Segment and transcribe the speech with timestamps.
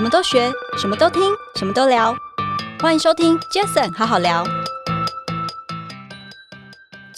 [0.00, 1.20] 什么都学，什么都听，
[1.56, 2.16] 什么都聊。
[2.80, 4.42] 欢迎收听 Jason 好好聊。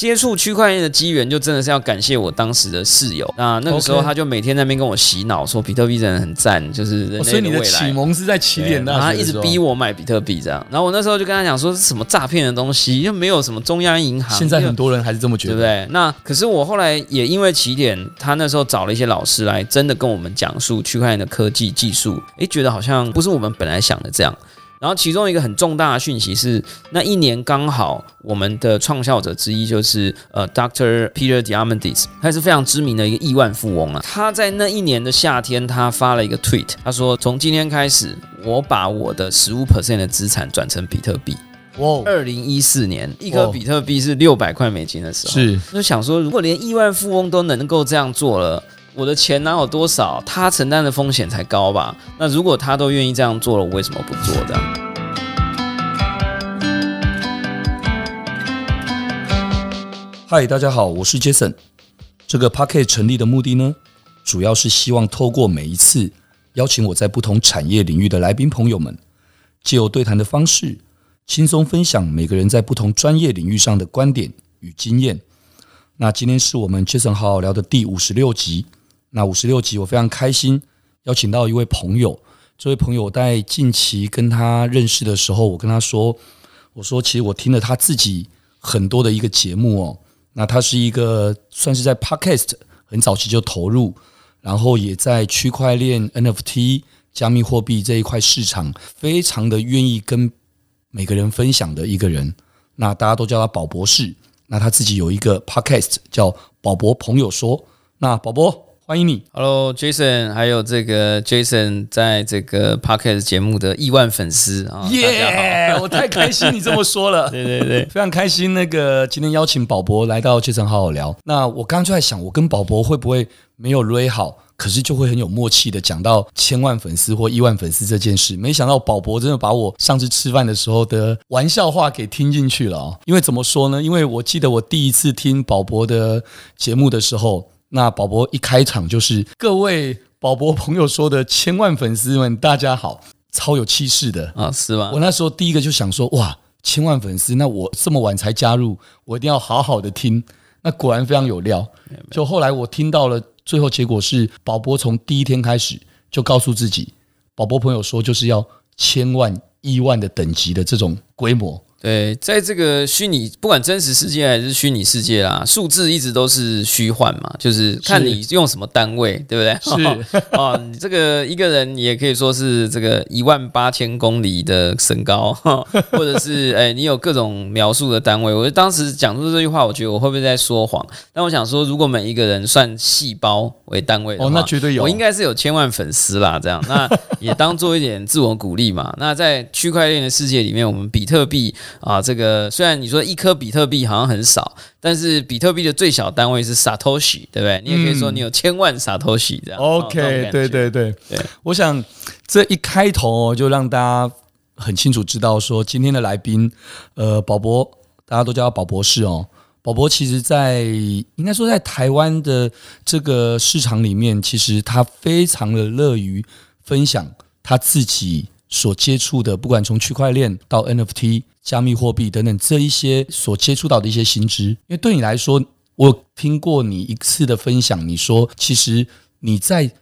[0.03, 3.33] 接触区块链的机缘，就真的是要感谢我当时的室友。
[3.39, 7.25] 那那个时候，他就每天在那边跟我洗脑，说比特币真的很赞，就是人类的未来。
[7.31, 10.67] 所以你的启蒙是在起点那，他一直逼我买比特币这样。
[10.69, 14.37] 然后我那时候就跟他讲说，是什么诈骗的东西，又没有什么中央银行。
[14.37, 15.87] 现在很多人还是这么觉得，对不对？
[15.93, 24.37] 那可是我后来也因为起点，他那时候找了一些老师来，真的跟我们讲述区块链的科技技术，诶，觉得好像不是我们本来想的这样。
[24.83, 31.09] 然后其中一个很重大的讯息是，那一年刚好我们的创校者之一就是呃，Dr.
[31.13, 34.03] Peter Diamandis，他是非常知名的一个亿万富翁啊。
[34.05, 41.37] 他在那一年的夏天，他发了一个 tweet，他说：“从今天开始，我把我的十五 percent 的资产转成比特币。”
[41.79, 42.03] 哇！
[42.05, 48.61] 二零一四年，一颗比特币是六百块美金的时候，是就想说，如果连亿万富翁都能够这样做了。
[48.95, 50.23] 我的钱哪有多少？
[50.27, 51.97] 他承担的风险才高吧？
[52.19, 54.63] 那如果他都愿意这样做了，我为什么不做这样？
[60.27, 61.55] 嗨，大家好，我是 Jason。
[62.27, 63.77] 这个 Pocket 成立的目的呢，
[64.25, 66.13] 主要是希望透过每一次
[66.53, 68.99] 邀请我在不同产业领域的来宾朋友们，
[69.65, 70.79] 借由对谈的方式，
[71.27, 75.23] 轻松分享每个人在不同专业领域上的观点与经验。
[75.97, 78.67] 那今天是我们 Jason 好好聊的第五十六集。
[79.15, 80.61] 那五十六集，我非常开心
[81.05, 82.19] 邀请到一位朋友。
[82.57, 86.17] 这位朋友在近期跟他认识的时候，我跟他说
[86.73, 89.99] ：“我说，其实我听了他自己很多的一个节目哦。
[90.33, 92.53] 那他是一个算是在 Podcast
[92.87, 93.95] 很早期就投入，
[94.41, 96.83] 然后也在区块链、NFT、
[97.13, 100.33] 加密货币这一块市场非常的愿意跟
[100.91, 102.35] 每个人分享的一个人。
[102.77, 104.15] 那大家都叫他宝博士。
[104.47, 107.63] 那他自己有一个 Podcast 叫宝博朋友说。
[107.99, 108.72] 那宝博。
[108.93, 115.75] 欢迎你，Hello Jason，还有这个 Jason 在这个 Podcast 节目的亿万粉丝啊，耶！
[115.81, 118.53] 我太开心你这么说了， 对对对，非常开心。
[118.53, 121.17] 那个今天邀请宝博来到 Jason 好好聊。
[121.25, 123.27] 那我刚刚就在想，我跟宝博会不会
[123.57, 128.37] 没有约好，可是就会很有默契的讲到千万粉丝或亿万粉丝这件事。
[128.37, 132.99] 没想到宝博真的把我上次吃饭的时候的玩笑话给听进去了啊！
[133.07, 133.83] 因为怎么说呢？
[133.83, 136.23] 因为我记得我第一次听宝博的
[136.59, 137.49] 节目的时候。
[137.75, 143.01] 那宝博一开场就是各位宝博朋友说的千万粉丝们，大家好，
[143.31, 144.91] 超有气势的啊，是吗？
[144.93, 150.23] 我那时候第一个就想说，哇，千万粉丝，那我这么晚才加入，我一定要好好的听。
[150.61, 151.67] 那果然非常有料。
[152.11, 156.93] 就后来我听到了，最后结果是宝博从第一天开始就告诉自己，
[157.35, 158.47] 宝博朋友说就是要
[158.77, 161.65] 千万、亿万的等级的这种规模。
[161.83, 169.53] 对，在这个虚拟，不管真实世界还是虚拟世界啦，数字一直都是虚幻嘛，就是看你用什么单位，对不对？
[169.61, 175.37] 是 哦，你这个一个人也可以说是这个一万八千公里的身高，
[175.91, 178.33] 或者是哎，你有各种描述的单位。
[178.33, 180.87] 我就当时讲出这句话，我觉得我会不会在说谎？
[181.13, 186.39] 但我想说，如果每一个人算细胞为单位的话，哦，那绝对有，我应该是有千万粉丝啦。
[186.41, 186.89] 这样，那
[187.19, 188.95] 也当做一点自我鼓励嘛。
[188.99, 191.53] 那在区块链的世界里面，我们比特币。
[191.81, 197.63] 啊，这个虽然你说一颗比特币好像很少，但是比特币的最小单位是 Satoshi，对不对？
[197.65, 199.61] 你也可以说你有千万 Satoshi 这样。
[199.61, 201.21] OK，对对对对。
[201.43, 201.85] 我想
[202.27, 204.15] 这一开头就让大家
[204.57, 206.51] 很清楚知道说，今天的来宾，
[206.95, 207.69] 呃，宝博，
[208.07, 209.27] 大家都叫他宝博士哦。
[209.63, 212.51] 宝博其实在应该说在台湾的
[212.85, 216.25] 这个市场里面，其实他非常的乐于
[216.63, 217.11] 分享
[217.43, 218.29] 他自己。
[218.53, 228.87] 所接触的，不管从区块链到 NFT、加密货币等等这一些所接触到的一些新知，因为对你来说，我听过你一次的分享，你说其实
[229.19, 229.73] 你在。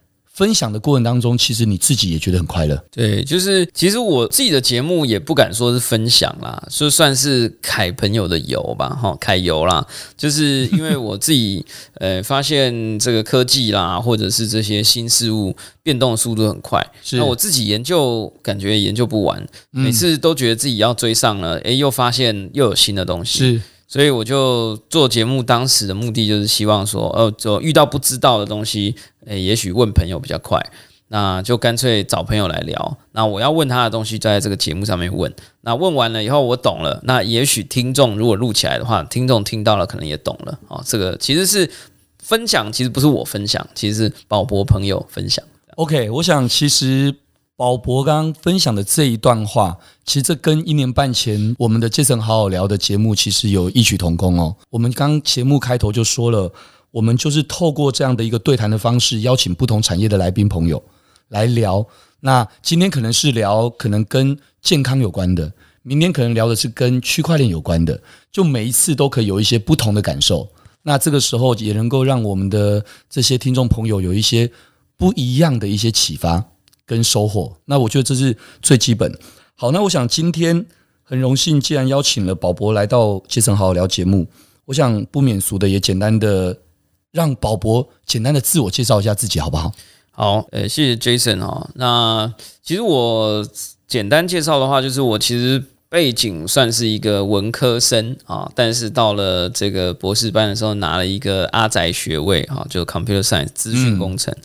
[0.41, 2.83] 分享的过程当中，其实你自己也觉得很快乐。
[2.91, 9.87] 对，就是其实我自己的节目也不敢说是分享啦，就算是揩朋友的油吧，哈，揩油啦。
[10.17, 11.63] 就是因为我自己
[12.01, 23.39] 呃发现这个科技啦，或者是这些新事物变动的速度很快，是那我自己研究感觉研究不完，每次都觉得自己要追上了，诶，又发现又有新的东西。
[23.41, 23.61] 是。
[23.91, 28.95] 所以我就做节目，当时的目的就是希望说，呃，就遇到不知道的东西，
[29.27, 30.65] 诶，也许问朋友比较快，
[31.09, 32.99] 那就干脆找朋友来聊。
[33.11, 35.35] 那我要问他的东西，在这个节目上面问。
[35.63, 37.01] 那问完了以后，我懂了。
[37.03, 40.57] 那也许听众如果录起来的话，听众听到了可能也懂了。
[40.69, 41.69] 哦，这个其实是
[42.21, 45.45] 分享，其实不是我分享，其实是宝博朋友分享。
[45.75, 47.17] OK，我想其实。
[47.61, 49.77] 宝博刚刚分享的这一段话，
[50.07, 54.57] 其实这跟一年半前我们的杰森好好聊的节目其实有异曲同工哦。
[54.71, 56.51] 我们刚节目开头就说了，
[56.91, 60.83] 我们就是透过这样的一个对谈的方式，邀请不同产业的来宾朋友
[61.29, 61.87] 来聊
[62.21, 65.53] 那今天可能是聊可能跟健康有关的，
[65.83, 68.01] 明天可能聊的是跟区块链有关的，
[68.33, 70.49] 就每一次都可以有一些不同的感受。
[70.85, 74.51] 那这个时候也能够让我们的这些听众朋友有一些
[74.97, 76.43] 不一样的一些启发
[76.91, 77.57] 跟收获。
[77.67, 79.17] 那我觉得这是最基本。
[79.55, 80.67] 好，那我想今天
[81.05, 84.27] 很荣幸，既然邀请了宝博来到杰森好好聊节目，
[84.65, 86.59] 我想不免俗的也简单的
[87.13, 89.73] 让宝博简单的自我介绍一下自己，好不好？
[90.11, 91.71] 好，呃，谢谢 Jason 哦。
[91.75, 93.47] 那其实我
[93.87, 104.35] 简单介绍的话，就是我其实背景算是一个文科生啊，但是到了这个博士班的时候，拿了一个阿宅学位啊，就 Computer Science 资讯工程。
[104.35, 104.45] 嗯、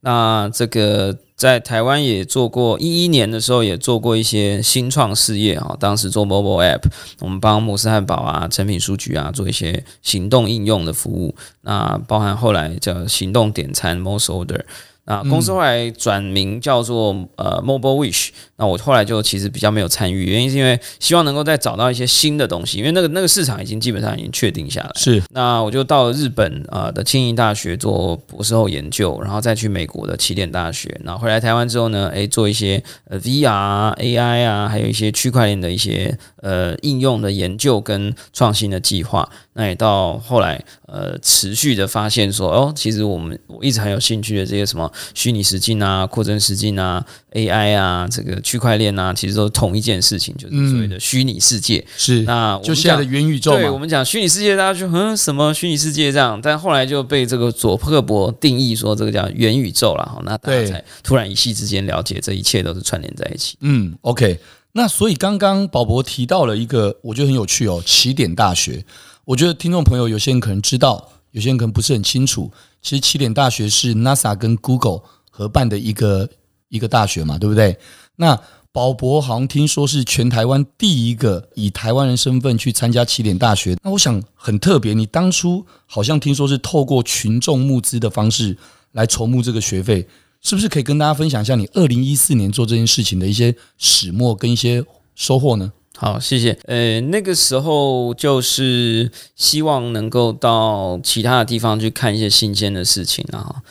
[0.00, 6.84] 那这个在台湾也做过，一一年的时候也做过一些新创事业啊，当时做 Mobile App，
[7.20, 14.62] 我们帮慕斯汉堡啊、成品书局啊做一些行动应用的服务，那包含后来叫行动点餐 Mo's Order。
[15.06, 24.90] 啊，公司后来转名叫做呃 Mobile Wish，那我后来就其实比较没有参与，原因是因为希望能够再找到一些新的东西，因为那个那个市场已经基本上已经确定下来。
[24.96, 39.28] 是，那我就到了日本啊的庆应大学做博士后研究，然后再去美国的起点大学，然后回来台湾之后呢，诶，做一些呃 VR、AI 啊，还有一些区块链的一些呃应用的研究跟创新的计划。
[39.58, 44.92] 那也到后来呃持续的发现说，哦，其实我们我一直很有兴趣的这些什么。
[45.14, 51.82] 虚拟实境啊，扩增实境啊，AI 啊，这个区块链啊，其实都是同一件事情，就是所谓的虚拟世界。
[51.96, 53.52] 是，那就现在的元宇宙。
[53.52, 60.20] 对，我们讲虚拟世界，大家就嗯什么虚拟世界这样，但后来就被这个佐克伯定义说这个叫元宇宙了。
[60.24, 63.56] 那大家才突然一夕之间了解，这一切都是串联在一起。
[63.60, 64.38] 嗯，OK。
[64.72, 68.84] 那所以刚刚宝博提到了一个，我觉得很有趣哦，起点大学。
[69.26, 72.52] 我觉得听众朋友有些人可能知道，有些人可能不是很清楚。
[72.80, 75.00] 其实起点大学是 NASA 跟 Google
[75.30, 76.30] 合办的一个
[76.68, 77.76] 一个大学嘛，对不对？
[78.14, 78.40] 那
[78.70, 83.76] 宝博好像听说是全台湾第一个以台湾人身份去参加起点大学。
[83.82, 88.56] 那我想很特别，你当初好像听说是透过群众募资的方式
[88.92, 90.06] 来筹募这个学费，
[90.40, 94.84] 是不是可以跟大家分享一下你二零一四年做这件事情的一些始末跟一些
[95.16, 95.72] 收获呢？
[95.96, 96.56] 好，谢谢。
[96.64, 103.62] 呃，那个时候就是希望能够到其他的地方去看一些新鲜的事情啊。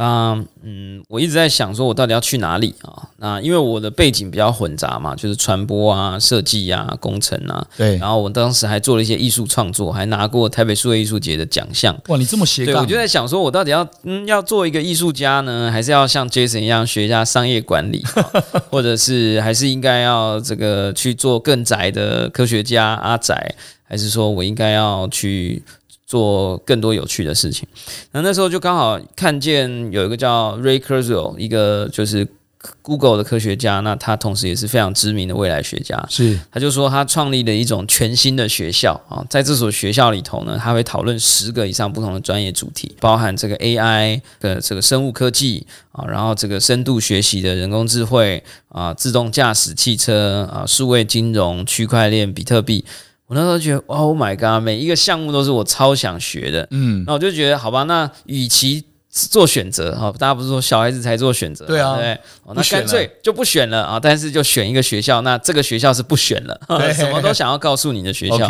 [0.00, 0.32] 啊，
[0.62, 3.06] 嗯，我一直在想说，我到底要去哪里啊？
[3.18, 7.62] 那因为我的背景比较混杂嘛，就是传播啊、设计啊、工程啊。
[7.76, 7.98] 对。
[7.98, 11.94] 然后我当时还做了一些艺术创作，还拿过台北数位艺术节的奖项。
[12.08, 12.76] 哇，你这么斜杠。
[12.76, 18.02] 对，我就在想说，我到底要嗯要做一个艺术家呢，还是要像 Jason 一样学一下商业管理，
[18.70, 23.54] 或者是还是应该要这个去做更宅的科学家阿宅，
[23.84, 25.62] 还是说我应该要去？
[26.10, 27.68] 做更多有趣的事情，
[28.10, 32.26] 那那时候就刚好看见有一个叫 Ray Kurzweil，一个就是
[32.82, 36.04] Google 的科学家，那他同时也是非常知名的未来学家。
[36.08, 52.84] 是，他就说他创立了一种全新的学校啊，在这所学校里头呢，他会讨论十个以上不同的专业主题，包含这个 AI 的这个生物科技啊，然后这个深度学习的人工智慧啊，自动驾驶汽车啊，数位金融、区块链、比特币。
[53.30, 62.16] 我那时候觉得，Oh my god，每一个项目都是我超想学的，嗯，那我就觉得，好吧，那与其做选择哈，大家不是说小孩子才做选择，对啊，对，
[62.54, 66.60] 那干脆就不选了啊，但是就选一个学校，那这个学校是不选了，
[66.94, 68.48] 什么都想要告诉你的学校，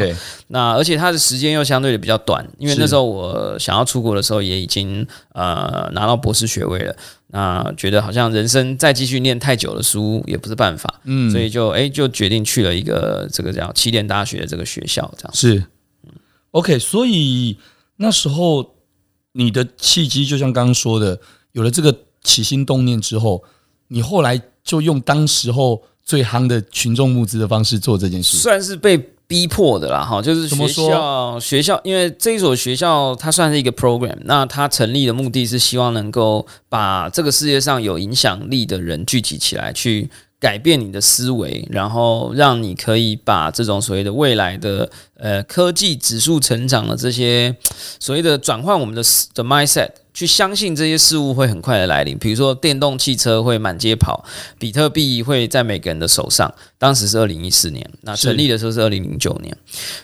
[0.48, 6.94] 那而且它的时间又相对的比较短，因为那时候我想要出国的时候也已经呃拿到博士学位了。
[7.32, 15.32] 那觉得好像人生再继续念太久的书也不是办法，嗯，所以就哎就决定去了一个这个叫起点大学的这个学校，这样。
[15.32, 15.64] 是
[16.50, 16.76] ，OK。
[16.80, 17.56] 所以
[17.98, 18.74] 那时候
[19.32, 21.20] 你的契机就像刚刚说的，
[21.52, 23.42] 有了这个起心动念之后，
[23.88, 29.14] 你后来就用当时候最夯的群众募资的方式做这件事，算是被。
[29.30, 40.10] 逼迫的啦，哈，就是学校学校，因为这一所学校它算是一个 program，那它成立的目的是希望能够把这个世界上有影响力的人聚集起来，去
[40.40, 47.54] 改变你的思维，然后让你可以把这种所谓的未来的呃科技指数成长的这些
[48.00, 49.02] 所谓的转换我们的
[49.34, 49.90] 的 mindset。
[50.12, 54.24] 去相信这些事物会很快的来临，比如说电动汽车会满街跑，
[54.58, 56.52] 比特币会在每个人的手上。
[56.78, 59.56] 当时是二零一四年，那成立的时候是二零零九年。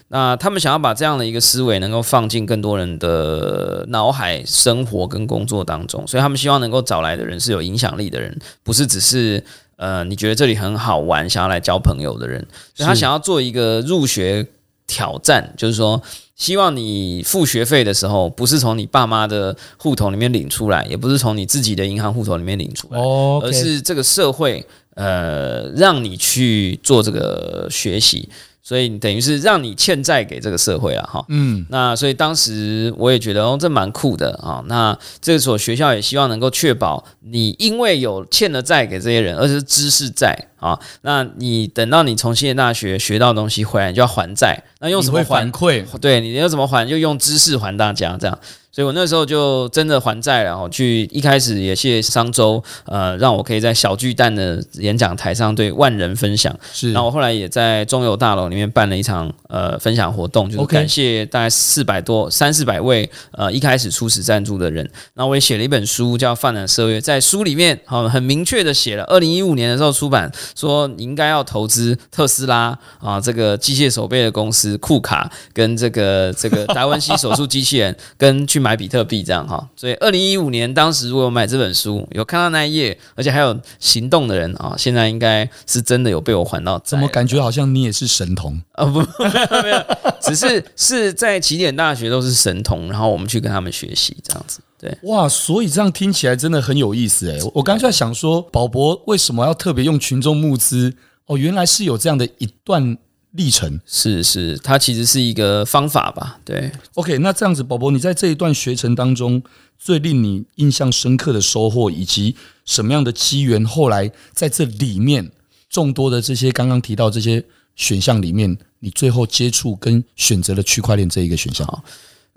[0.08, 9.42] 那他们想要把这样的一个思维能够放进更多人的脑海、生活跟工作当中，所以他们希望能够找来的人是有影响力的人，不是只是
[9.76, 12.46] 呃你觉得这里很好玩，想要来交朋友的人。
[12.74, 14.46] 所以他想要做一个入学。
[14.88, 16.00] 挑战，就是说，
[16.36, 24.64] 希望你付学费的时候，不是从你爸妈的户头里面领出来，也不是从你自己的银行户头里面领出来，哦而是这个社会
[24.94, 28.28] 呃让你去做这个学习。
[28.66, 34.60] 所以等于是让你欠债给这个社会了哈，嗯，那所以当时我也觉得哦，这蛮酷的啊。
[34.66, 44.60] 那这所学校也希望能够确保你因为有欠了债给这些人，而且是知识债啊，那你等到你从新的大学学到东西回来，你就要还债。
[44.80, 45.24] 那用什么还？
[45.24, 45.84] 反馈？
[46.00, 46.88] 对，你要怎么还？
[46.88, 48.36] 就用知识还大家这样。
[48.76, 56.54] 所以我那时候就真的还债了，然后去一开始也谢谢商周，呃，让我可以在小巨蛋的演讲台上对万人分享。
[56.74, 64.86] 是，然后我后来也在中油大楼里面办了一场呃分享活动，就是感谢大概四百多三四百位呃一开始初始赞助的人。
[65.14, 78.65] 然后我也写了一本书叫《泛滥社约》，在书里面好很明确的写了，二零一五年的时候出版，说你应该要投资特斯拉啊，这个机械手背的公司库卡跟这个这个达文西手术机器人跟去。
[78.66, 86.76] 买比特币这样哈，所以二零一五年当时如果有买这本书，有看到那一页，而且还有行动的人啊，现在应该是真的有被我还到。
[86.80, 88.84] 怎么感觉好像你也是神童啊？
[88.84, 88.98] 不，
[89.62, 89.80] 没有，
[90.20, 94.58] 只是是在起点大学都是神童，然后我们去跟他们学习这样子。
[94.80, 97.40] 对，哇，所以这样听起来真的很有意思诶。
[97.54, 100.92] 我刚才在想说，宝博为什么要特别用群众募资？
[101.26, 102.98] 哦，原来是有这样的一段。
[103.36, 106.40] 历程是是，它其实是一个方法吧？
[106.44, 109.42] 对，OK，那这样子，宝宝，你在这一段学程当中，
[109.78, 115.30] 最令你印象深刻的收获，以及什么样的机缘，后来在这里面
[115.68, 121.84] 众多的这些刚刚提到这些选项里面，你最后接触跟选择了区块链这一个选项？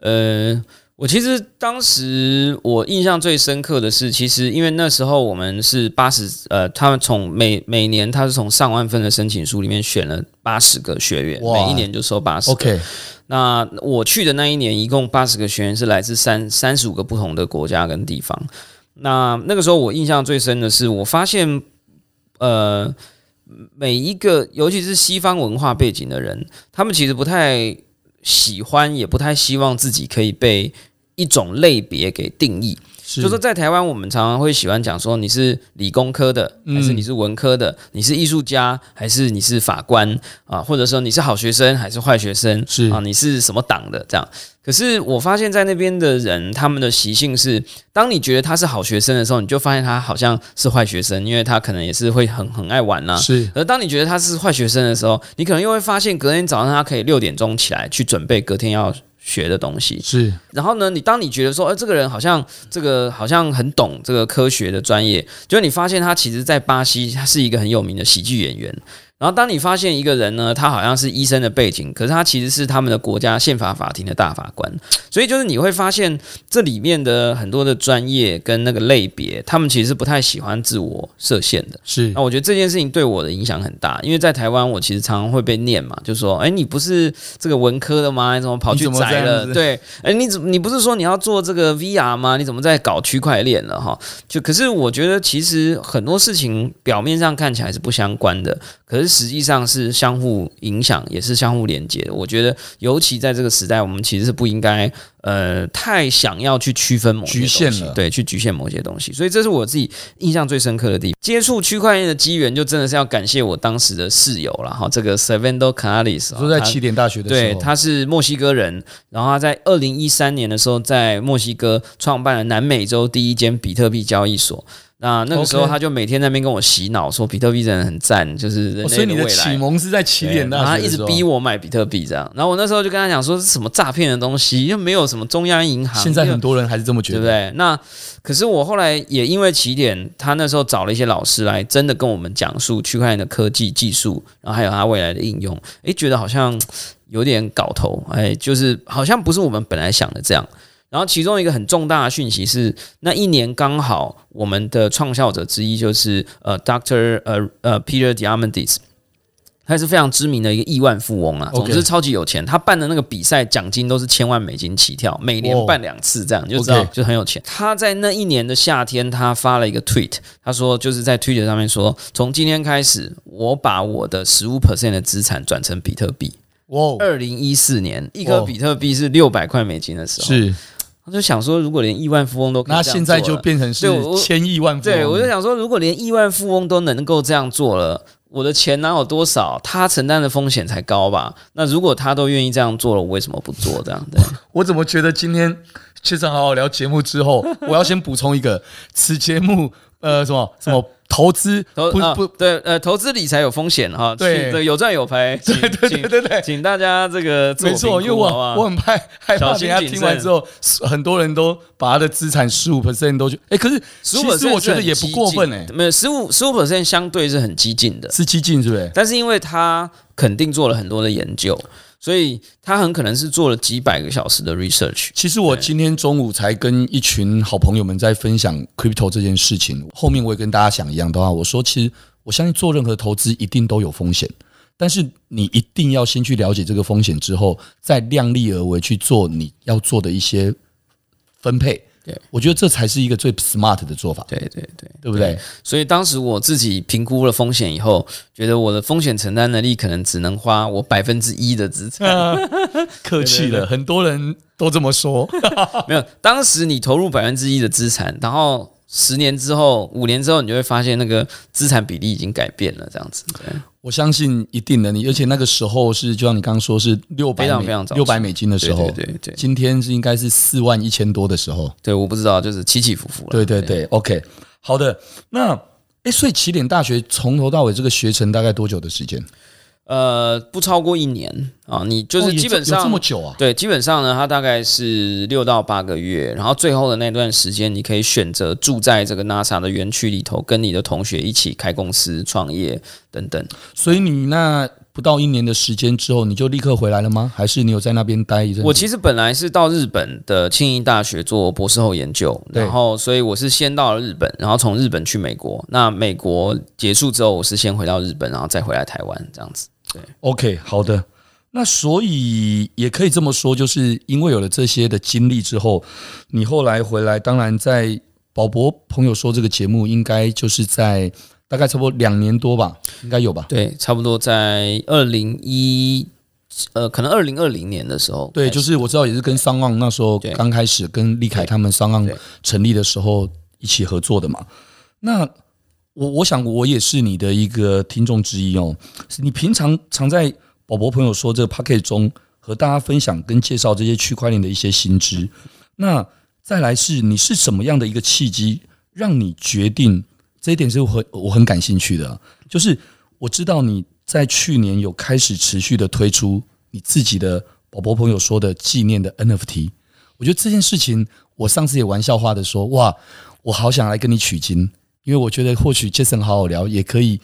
[0.01, 0.63] 呃。
[0.99, 12.51] 我其实当时我印象最深刻的是，其实因为那时候我们是八十，呃，他们从每每年他是从上万份的申请书里面选了八十个学员，每一年就收八十。
[12.51, 12.77] OK，
[13.27, 18.37] 那我去的那一年，一共八十个学员是来自三三十五个不同的国家跟地方。
[18.95, 21.63] 那那个时候我印象最深的是，我发现，
[22.39, 22.93] 呃，
[23.73, 27.77] 每一个尤其是西方文化背景的人，他们其实不太
[28.21, 30.73] 喜欢，也不太希望自己可以被。
[31.19, 32.73] 一种类别给定义，
[33.03, 37.77] 就是说在台湾，我们常常会喜欢讲说，你是理工科的，还是你是文科的？
[37.91, 40.61] 你是艺术家，还是你是法官啊？
[40.61, 42.63] 或者说你是好学生还是坏学生？
[42.65, 44.05] 是啊，你是什么党的？
[44.07, 44.25] 这样。
[44.69, 53.17] 可是我发现，在那边的人，他们的习性是，当你觉得他是好学生的时候，你就发现他好像是坏学生，因为他可能也是会很很爱玩呐。
[53.17, 53.49] 是。
[53.55, 58.93] 而当你觉得他是坏学生的时候，你可能又会发现，隔天早上他可以六点钟起来去准备隔天要。
[59.21, 68.73] 学的东西是，然后呢，你当你觉得说，哎，这个人好像这个好像很懂这个科学的专业，就你发现他其实在巴西，他是一个很有名的喜剧演员。
[69.19, 74.71] 然后，当你发现一个人呢，他好像是医生的背景，可是他其实是他们的国家宪法法庭的大法官。
[75.11, 76.17] 所以，就是你会发现
[76.49, 81.77] 这里面的很多的专业跟那个类别，他们其实是不太喜欢自我设限的。
[81.83, 88.35] 是，那我觉得这件事情对我的影响很大，因为在台湾，我其实常常会被念嘛，就说：“哎，你不是这个文科的吗？
[88.35, 92.37] 你怎么跑去宅了？”对，哎，你怎么你不是说你要做这个 VR 吗？
[92.37, 93.81] 你怎么在搞区块链了？
[93.81, 93.99] 哈，
[94.29, 98.57] 就可是我觉得其实很多事情表面上看起来是不相关的。
[98.85, 102.13] 可是实际上是相互影响，也是相互连接的。
[102.13, 104.89] 我觉得，尤其在这个时代，我们其实是不应该
[105.21, 109.11] 呃太想要去区分某些东西，局限了，对，去局限某些东西。
[109.11, 109.89] 所以这是我自己
[110.19, 111.19] 印象最深刻的地方。
[111.19, 114.87] 接触区块链的机缘，就真的是要感谢我当时的室友了哈。
[114.89, 124.65] 这个 Servando Canales，说在起点大学的时候，对，他是墨西哥人，然后他在二零一三年的时候，在墨西哥创办了南美洲第一间比特币交易所。
[125.01, 128.95] 那那个时候，他就每天在那边跟我洗脑，说比特币真的很赞，就是人类的未来。
[128.95, 132.29] 所以你的启蒙是在起点大学，然后他一直逼我买比特币，这样。
[132.35, 136.03] 然后我那时候就跟他讲说，是什么诈骗的东西，又没有什么中央银行。
[136.03, 137.51] 现在很多人还是这么觉得，对不对？
[137.55, 137.79] 那
[138.21, 145.57] 可是我后来也因为起点，他那时候找了一些老师来，真的跟我们讲述区块链的科技技术，然后还有它未来的应用。
[145.83, 146.59] 诶，觉得好像
[147.07, 150.45] 有点搞头，诶，就是好像不是我们本来想的这样。
[150.89, 158.77] 然后其中一个很重大的讯息是，那一年刚好我们的创校者之一就是呃，Doctor 呃呃 Peter Diamandis，
[159.67, 162.43] 他是非常知名的一个亿万富翁啊，总之超级有钱。
[162.43, 167.39] 他办的那个比赛奖金都是千万美金起跳，每年办两次，这样就知道就很有钱。
[167.45, 176.33] 他在那一年的夏天，他发了一个 tweet，他说就是在 Twitter 上面说，从今天开始，我把我的十五 percent 的资产转成比特币。
[176.69, 176.95] 哇！
[176.97, 180.55] 二零一四年，一颗比特币是六百块美金的时候，是。
[181.09, 184.95] 我就想说，如果连亿万富翁都可以那现在就变成是千亿万富翁。
[184.95, 191.33] 对，我就想说，如果连亿万富翁都能够这样做了，我的钱哪有多少，他承担的风险才高吧？
[191.53, 194.05] 那如果他都愿意这样做了，我为什么不做这样？
[194.11, 194.21] 对，
[194.53, 195.57] 我怎么觉得今天
[196.03, 198.61] 确实好好聊节目之后，我要先补充一个，
[198.93, 200.85] 此节目呃什么什么。
[201.09, 202.27] 投资投不不。
[202.37, 204.51] 对呃，投资理财有风险哈，对。
[204.51, 210.47] 对，有赚有赔，对对对对对，请大家这个没错，因为我我很怕害怕，大家听完之后，
[210.81, 218.89] 很多人都把他的资产十五 percent 都去，哎，可是十五 percent 我觉得也不过分哎，没有十五十五 percent 相对是很激进的，是激进是不是？
[218.93, 221.59] 但是因为他肯定做了很多的研究。
[221.99, 225.09] 所以他很可能是做了几百个小时的 research。
[225.13, 229.85] 其实我今天中午才跟一群好朋友们在分享 crypto 这件事情。
[229.93, 231.91] 后面我也跟大家讲一样的话，我说其实
[232.23, 234.29] 我相信做任何投资一定都有风险，
[234.77, 240.53] 但是你一定要先去了解这个风险之后，再量力而为去做你要做的一些
[241.41, 241.83] 分配。
[242.09, 244.25] 对，我觉得这才是一个最 smart 的做法。
[244.27, 245.37] 对对对，对不对？
[245.63, 252.09] 所以当时我自己评估了风险以后，觉得我的风险承担能力可能只能花我百分之一的资产。
[253.03, 255.29] 客气了，很多人都这么说。
[255.87, 258.73] 没有，当时你投入百分之一的资产，然后。
[258.91, 263.23] 十年之后，五年之后，你就会发现那个资产比例已经改变了，这样子。
[263.37, 269.31] 对，我相信一定的，你而且那个时候是，就像你刚刚说，是六百美六百美金的时候，对对。
[269.37, 271.71] 今天是应该是四万一千多的时候。
[271.83, 273.29] 对，我不知道，就是起起伏伏了。
[273.29, 274.23] 对对对，对，OK，
[274.59, 274.99] 好的。
[275.29, 275.53] 那，
[276.01, 279.23] 哎，所以起点大学从头到尾这个学程大概多久的时间？
[279.89, 283.35] 呃，不超过一年啊，你就是基本上、哦、这么久啊？
[283.39, 292.79] 对，基本上呢，它大概是六到八个月，然后最后的那段时间，你可以选择住在这个 NASA 的园区里头，跟你的同学一起开公司、创业
[293.09, 293.43] 等等。
[293.73, 297.31] 所以你那不到一年的时间之后，你就立刻回来了吗？
[297.35, 298.63] 还是你有在那边待一阵？
[298.63, 305.65] 我其实本来是到日本的庆应大学做博士后研究，然后所以我是先到了日本，然后从日本去美国。
[305.69, 309.67] 那美国结束之后，我是先回到日本，然后再回来台湾，这样子。
[309.93, 311.03] 对，OK，好的。
[311.51, 315.83] 那所以也可以这么说，就是因为有了这些的经历之后，
[316.29, 317.99] 你后来回来，当然在
[318.33, 321.11] 宝博朋友说这个节目，应该就是在
[321.47, 323.47] 大概差不多两年多吧，应该有吧？
[323.49, 326.07] 对，差不多在二零一
[326.73, 328.29] 呃，可能二零二零年的时候。
[328.31, 332.07] 对，就是我知道也是跟商旺那时候刚开始跟立凯他们商旺
[332.43, 334.45] 成立的时候一起合作的嘛。
[334.99, 335.27] 那
[335.93, 338.75] 我我想我也是你的一个听众之一哦。
[339.17, 340.33] 你平常常在
[340.65, 345.29] 宝宝朋友说这个 Podcast 中和大家分享跟介绍这些区块链的一些新知。
[345.75, 346.05] 那
[346.41, 350.03] 再来是你是什么样的一个契机，让你决定
[350.39, 352.19] 这一点是我很我很感兴趣的。
[352.47, 352.77] 就是
[353.17, 359.69] 我知道你在去年有开始持续的推出你自己的宝宝朋友说的纪念的 NFT。
[360.17, 362.95] 我觉得这件事情，我上次也玩笑话的说，哇，
[363.43, 364.69] 我好想来跟你取经。
[365.03, 367.19] 因为我觉得或许 Jason 好好聊也可以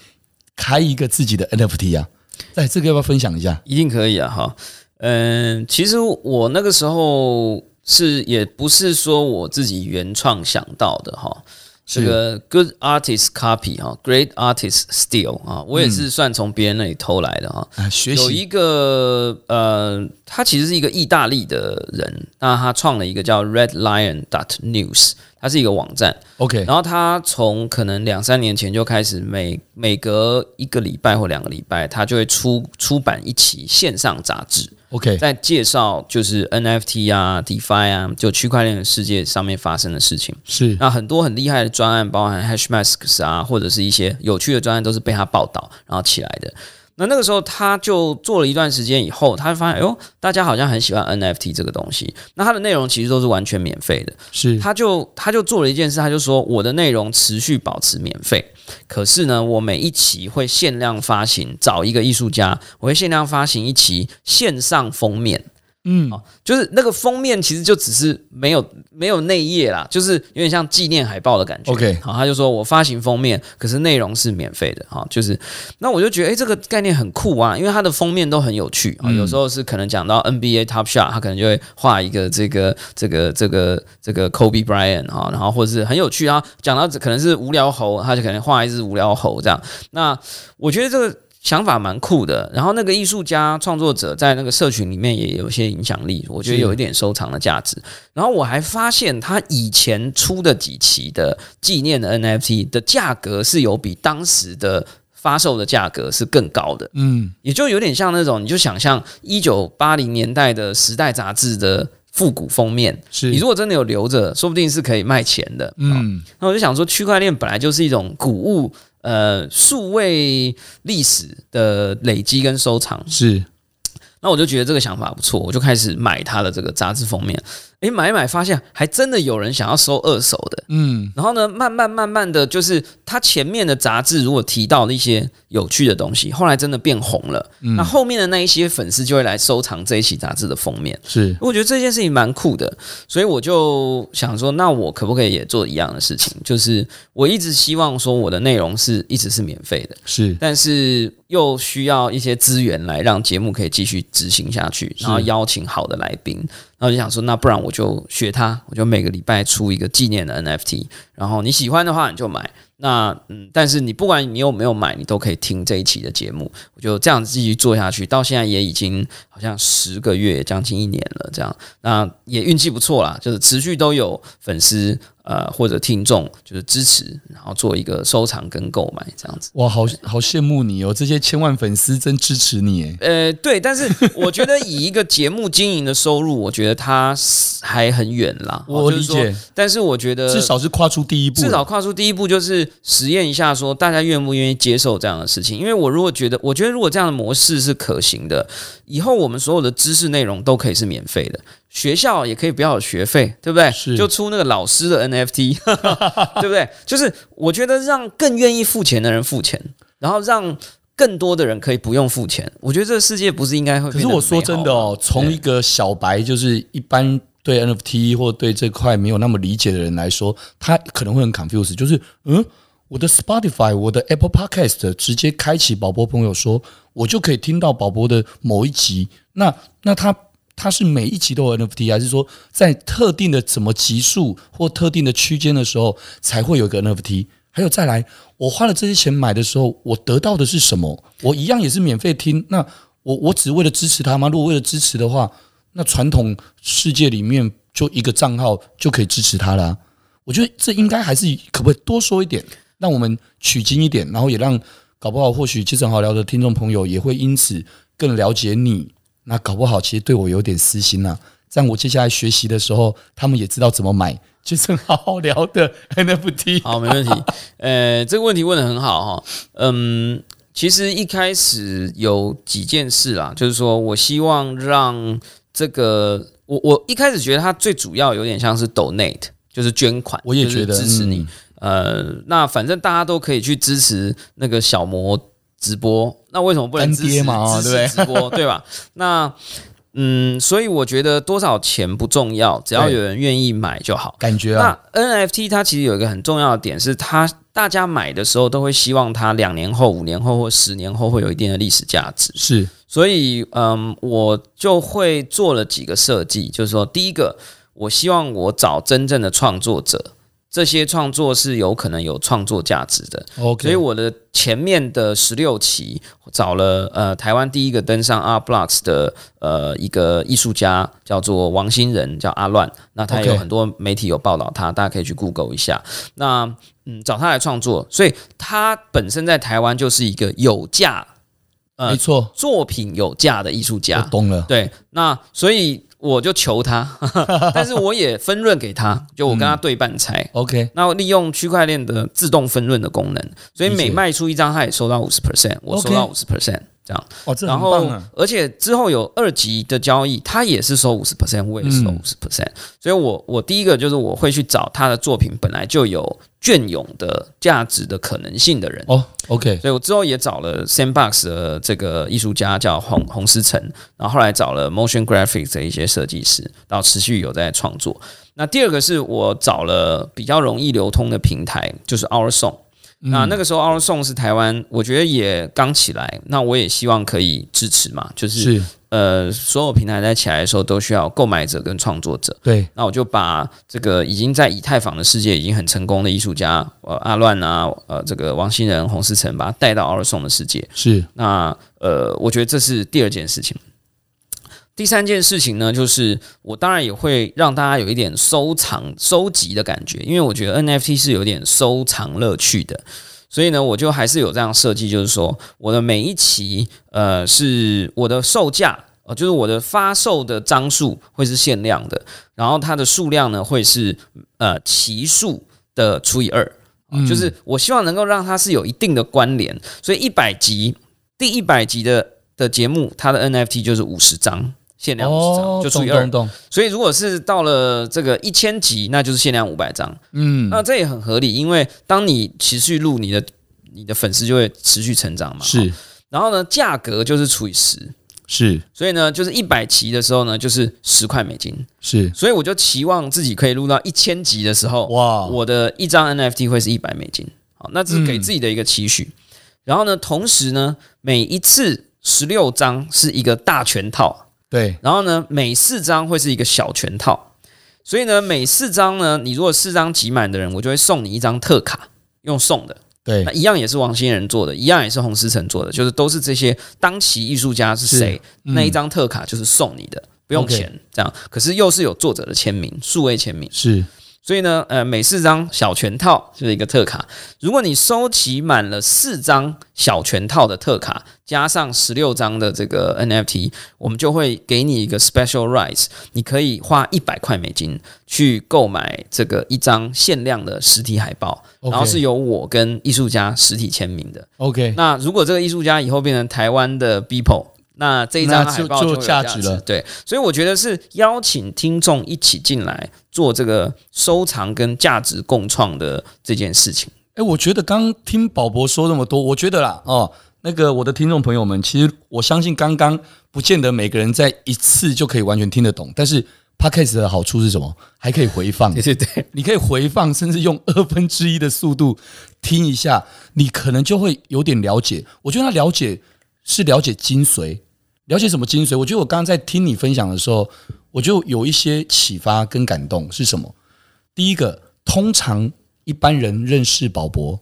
[0.56, 2.08] 开一个自己的 NFT 啊，
[2.56, 3.62] 哎，这个要不要分享一下？
[3.66, 4.56] 一定可以啊，哈，
[4.98, 11.44] 嗯，其实我那个时候是也不是说我自己原创想到的哈，
[11.86, 17.68] 这个 Good artist copy 哈，Great artist steal 啊，我也是算从别人那里偷来的哈。
[17.90, 18.24] 学习。
[18.24, 25.14] 有一个呃，他其实是一个意大利的人，那他创了一个叫 Red Lion dot News。
[25.38, 40.36] 它是一个网站，OK，然后他从可能两三年前就开始每每隔一个礼拜或两个礼拜，他就会出出版一期线上杂志，OK，在介绍就是 NFT 啊、DeFi 啊，就区块链的世界上面发生的事情。
[40.44, 46.54] 是，那很多很厉害的专案，包含 Hashmasks 啊，或者是一些有趣的专案，都是被他报道然后起来的。
[46.98, 52.16] 那那个时候，他就做了一段时间以后，他就发现，哎呦，大家好像很喜欢 NFT 这个东西。
[52.36, 54.58] 那他的内容其实都是完全免费的，是。
[54.60, 58.54] 他就他就做了一件事，他就说，我的内容持续保持免费，
[58.88, 65.44] 可是呢，我每一期会限量发行，找一个艺术家，我会限量发行一期线上封面。
[65.86, 66.12] 嗯，
[66.44, 71.72] 就是那个封面其实就只是没有没有内页啦，就是有点像纪念海报的感觉。
[71.72, 75.40] OK，好，他就说我发行封面，可是内容是免费的，哈，就是
[75.78, 89.62] 那我就觉得，哎，这个概念很酷啊，因为它的封面都很有趣啊，有时候是可能讲到 NBA Top Shot，他可能就会画一个这个这个这个这个 Kobe Bryant 哈，然后或者是很有趣啊，讲到可能是无聊猴，他就可能画一只无聊猴这样。
[89.92, 90.18] 那
[90.58, 91.16] 我觉得这个。
[91.46, 97.80] 想法蛮酷的，然后那个艺术家创作者在那个社群里面也有一些影响力，我觉得有一点收藏的价值。
[98.14, 116.24] 然后我还发现他以前出的几期的纪念的 NFT 的价格是有比当时的发售的价格是更高的，嗯，也就有点像那种，你就想象一九八零年代的时代杂志的复古封面，是你如果真的有留着，说不定是可以卖钱的，嗯。
[116.40, 118.74] 那我就想说，区块链本来就是一种古物。
[119.06, 123.06] 呃数位历史的累积跟收藏。
[123.08, 123.46] 是，
[124.22, 127.42] 那我就觉得这个想法不错，我就开始买他的这个杂志封面。
[127.86, 146.36] 诶，买一买，发现还真的有人想要收二手的，嗯，然后呢，慢慢慢慢的就是他前面的杂志如果提到的一些有趣的东西，后来真的变红了，嗯，那后面的那一些粉丝就会来收藏这一期杂志的封面，是，我觉得这件事情蛮酷的，所以我就想说，那我可不可以也做一样的事情？
[146.44, 156.44] 就是我一直希望说我的内容是一直是免费的，是，但是又需要一些资源来让节目可以继续执行下去，然后邀请好的来宾。
[156.78, 162.50] 然后就想说，那不然我就学他，我就每个礼拜出一个纪念的 NFT，然后你喜欢的话你就买。
[162.78, 166.52] 那嗯，但是你不管你有没有买，你都可以听这一期的节目。
[166.74, 171.30] 我就这样子继续做下去，到现在也已经好像十个月，将近一年了。
[171.32, 175.00] 这样，那也运气不错啦，就是持续都有粉丝。
[175.26, 179.50] 呃，或者听众就是支持，然后做一个收藏跟购买这样子。
[179.54, 180.94] 哇，好好羡慕你哦！
[180.94, 182.98] 这些千万粉丝真支持你诶。
[183.00, 187.16] 呃，对，但是我觉得以一个节目经营的收入，我觉得它
[187.62, 188.64] 还很远啦。
[188.70, 195.58] 我理解，但是我觉得至少是跨出第一步，至少跨出第一步就是实验一下，说大家愿不愿意接受这样的事情。
[195.58, 198.48] 因为我如果觉得，我觉得如果这样的模式是可行的，
[198.86, 201.40] 以后我们所有的知识内容都可以是免费的。
[201.70, 203.98] 学校也可以不要有学费，对不对？
[203.98, 205.58] 就出那个老师的 NFT，
[206.40, 206.70] 对不对？
[206.86, 209.62] 就是我觉得让更愿意付钱的人付钱，
[210.00, 210.58] 然后让
[210.96, 212.50] 更多的人可以不用付钱。
[212.62, 213.92] 我觉得这个世界不是应该会？
[213.92, 221.76] 可是我说真的哦，从一个小白，就是一般对 NFT 或对这块没有那么理解的人来说，他可能会很 confused。
[221.76, 222.46] 就是嗯，
[222.88, 226.62] 我的 Spotify、我的 Apple Podcast 直接开启宝博朋友说，
[226.94, 229.10] 我就可以听到宝博的某一集。
[229.34, 230.16] 那那他。
[230.56, 237.28] 它是每一集都有 NFT，还是说在特定的什么集数或特定的区间的时候才会有个 NFT？
[237.52, 238.06] 还有再来，
[238.38, 241.04] 我花了这些钱买的时候，我得到的是什么？
[241.22, 242.46] 我一样也是免费听。
[242.50, 242.66] 那
[243.04, 244.28] 我我只为了支持他吗？
[244.30, 245.32] 如果为了支持的话，
[245.74, 249.78] 那传统世界里面就一个账号就可以支持他了。
[250.26, 252.44] 我觉得这应该还是可不可以多说一点，
[252.78, 254.60] 让我们取经一点，然后也让
[255.00, 257.64] 搞不好或许杰森好聊的听众朋友也会因此
[257.96, 258.92] 更了解你。
[259.26, 261.20] 那搞不好，其实对我有点私心呐、啊。
[261.48, 266.62] 这样我接下来学习的时候，他们也知道怎么买，就是好好聊的 NFT。
[266.64, 267.12] 好，没问题。
[267.58, 269.24] 呃，这个问题问得很好哈。
[269.54, 270.22] 嗯，
[270.54, 275.20] 其实一开始有几件事啦，就是说我希望让
[275.54, 280.22] 这个，我我一开始觉得它最主要有点像是 donate，就是捐款。
[280.26, 281.26] 我也觉得支持你。
[281.62, 285.32] 呃，那反正大家都可以去支持那个小魔。
[285.58, 287.62] 直播，那为什么不能直接嘛？
[287.62, 287.88] 对不对？
[287.88, 288.62] 直播 对吧？
[288.96, 289.34] 那
[289.94, 294.14] 嗯，所以我觉得多少钱不重要，只要有人愿意买就好。
[294.20, 302.34] 感觉啊，那 NFT 它其实有一个很重要的点是，它大家买的时候都会希望它两年后、五年后或十年后会有一定的历史价值。
[302.36, 307.38] 是，所以嗯，我就会做了几个设计，就是说，第一个，
[307.74, 310.12] 我希望我找真正的创作者。
[310.56, 313.64] 这些创作是有可能有创作价值的，OK。
[313.64, 322.72] 所以我的前面的十六期找了呃台湾第一个登上 Art Blocks 的呃一个艺术家，叫做王新仁，叫阿乱。
[322.94, 325.84] 那他有很多媒体有报道他，大家可以去 Google 一下。
[326.14, 331.06] 那嗯，找他来创作，所以他本身在台湾就是一个有价，
[331.76, 334.02] 呃，没错，作品有价的艺术家。
[334.02, 335.85] 我懂了，对，那所以。
[335.98, 336.98] 我就求他，
[337.54, 340.22] 但是我也分润给他， 就我跟他对半拆。
[340.34, 346.62] 嗯、OK，那我利用区块链的自动分润的功能，所以每卖出一张，他也收到五十 percent，我收到五十 percent。
[346.86, 348.04] 这样，哦，这很棒啊！
[348.16, 352.48] 而且之后有二级的交易，他也是收五十 percent，我也收五十 percent。
[352.80, 358.86] 所以我我第一个就是我会去找他的作品本来就有隽永的价值的可能性的人。
[358.88, 359.58] 哦，OK。
[359.58, 363.60] 所以我之后也找了 Sandbox 的这个艺术家叫洪洪思成，
[363.98, 368.00] 然后后来找了 Motion Graphics 的一些设计师，然后持续有在创作。
[368.36, 372.58] 那第二个是我找了比较容易流通的平台，就是 Our Song。
[373.06, 376.22] 那那个时候，Our Song 是台湾，我觉得也刚起来。
[376.26, 382.36] 那我也希望可以支持嘛，就是，是呃，所有平台在起来的时候，都需要购买者跟创作者。
[382.42, 390.68] 对，那我就把这个已经在以太坊的世界已经很成功的艺术家，呃，阿乱啊，呃，这个王新仁、洪思成，把他带到 Our Song 的世界。
[390.74, 393.56] 是，那呃，我觉得这是第二件事情。
[394.76, 402.80] 第三件事情呢，就是我当然也会让大家有一点收藏、收集的感觉，因为我觉得 NFT 是有点收藏乐趣的，
[403.30, 413.98] 所以呢，我就还是有这样设计，就是说我的每一期，呃，是我的售价，呃，就是我的发售的张数会是限量的，然后它的数量呢会是
[414.40, 416.52] 呃期数的除以二。
[416.92, 420.76] 嗯、就是我希望能够让它是有一定的关联，所以一百集
[421.18, 422.08] 第一百集的
[422.38, 426.30] 的节目，它的 NFT 就是五十张，限量五十张，就除以二。
[426.50, 429.98] 所以如果是到了这个一千集，那就是限量五百张。
[430.12, 433.24] 嗯，那这也很合理，因为当你持续录，你的
[433.74, 435.44] 你的粉丝就会持续成长嘛。
[435.44, 435.72] 是，
[436.10, 437.94] 然后呢，价格就是除以十。
[438.28, 441.56] 是，所以呢，就是一百期的时候呢，就是十块美金。
[441.80, 447.28] 是，所以我就期望自己可以录到一千集的时候，哇，我的一张 NFT 会是一百美金。
[447.54, 449.04] 好，那这是给自己的一个期许。
[449.04, 449.14] 嗯、
[449.66, 454.78] 然后呢，同时呢，每一次十六张是一个大全套，对。
[454.82, 457.34] 然后呢，每四张会是一个小全套。
[457.84, 461.90] 所以呢，每四张呢，你如果四张集满的人，我就会送你一张特卡，
[462.24, 462.76] 用送的。
[463.04, 471.14] 对，那一样也是王星仁做的，一样也是洪思成做的，就是都是这些当期艺术家是谁，嗯、那一张特卡就是送你的，不用钱.这样。
[471.30, 473.86] 可是又是有作者的签名，数位签名是。
[474.26, 477.08] 所以呢，呃，每四张小全套就是一个特卡。
[477.40, 494.28] 如果你收集满了四张小全套的特卡，加上十六张的这个 NFT，我们就会给你一个 special rights，你可以花一百块美金去购买这个一张限量的实体海报.然后是由我跟艺术家实体签名的。
[494.38, 497.46] OK，那如果这个艺术家以后变成台湾的 Beeple。
[497.78, 506.90] 那这一张海报就有价值了，对，所以我觉得是邀请听众一起进来做这个收藏跟价值共创的这件事情。
[507.16, 510.12] 哎，我觉得刚听宝博说那么多，我觉得啦，哦，
[510.42, 513.00] 那个我的听众朋友们，其实我相信刚刚
[513.32, 516.26] 不见得每个人在一次就可以完全听得懂，但是
[516.58, 517.76] Podcast 的好处是什么？
[517.98, 521.98] 还可以回放， 对对对，你可以回放，甚至用二分之一的速度
[522.42, 525.06] 听一下，你可能就会有点了解。
[525.22, 526.02] 我觉得他了解
[526.46, 527.60] 是了解精髓。
[528.06, 528.78] 了解什么精髓？
[528.78, 530.50] 我觉得我刚刚在听你分享的时候，
[530.92, 533.12] 我就有一些启发跟感动。
[533.12, 533.54] 是什么？
[534.14, 535.52] 第一个，通常
[535.84, 537.42] 一般人认识宝博，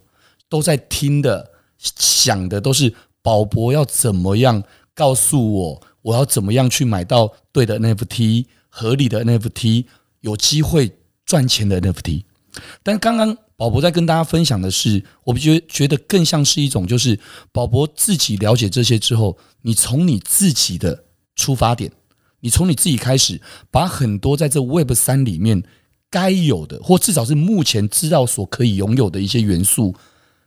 [0.50, 4.64] 都在听的、想的都是宝博要怎么样
[4.96, 9.86] 告诉我，我要怎么样去买到对的 NFT、合理的 NFT、
[10.22, 12.24] 有机会赚钱的 NFT。
[12.82, 13.38] 但刚刚。
[13.64, 17.18] 宝博在跟大家分享的是，我觉觉得更像是一种，就是
[17.54, 21.06] 宝博自己了解这些之后，你从你自己的
[21.38, 21.90] 出发点，
[22.42, 23.40] 你从你自己开始，
[23.72, 25.64] 把很多在这 Web 三里面
[26.10, 29.96] 该有的，或至少是目前知道所可以拥有的一些元素，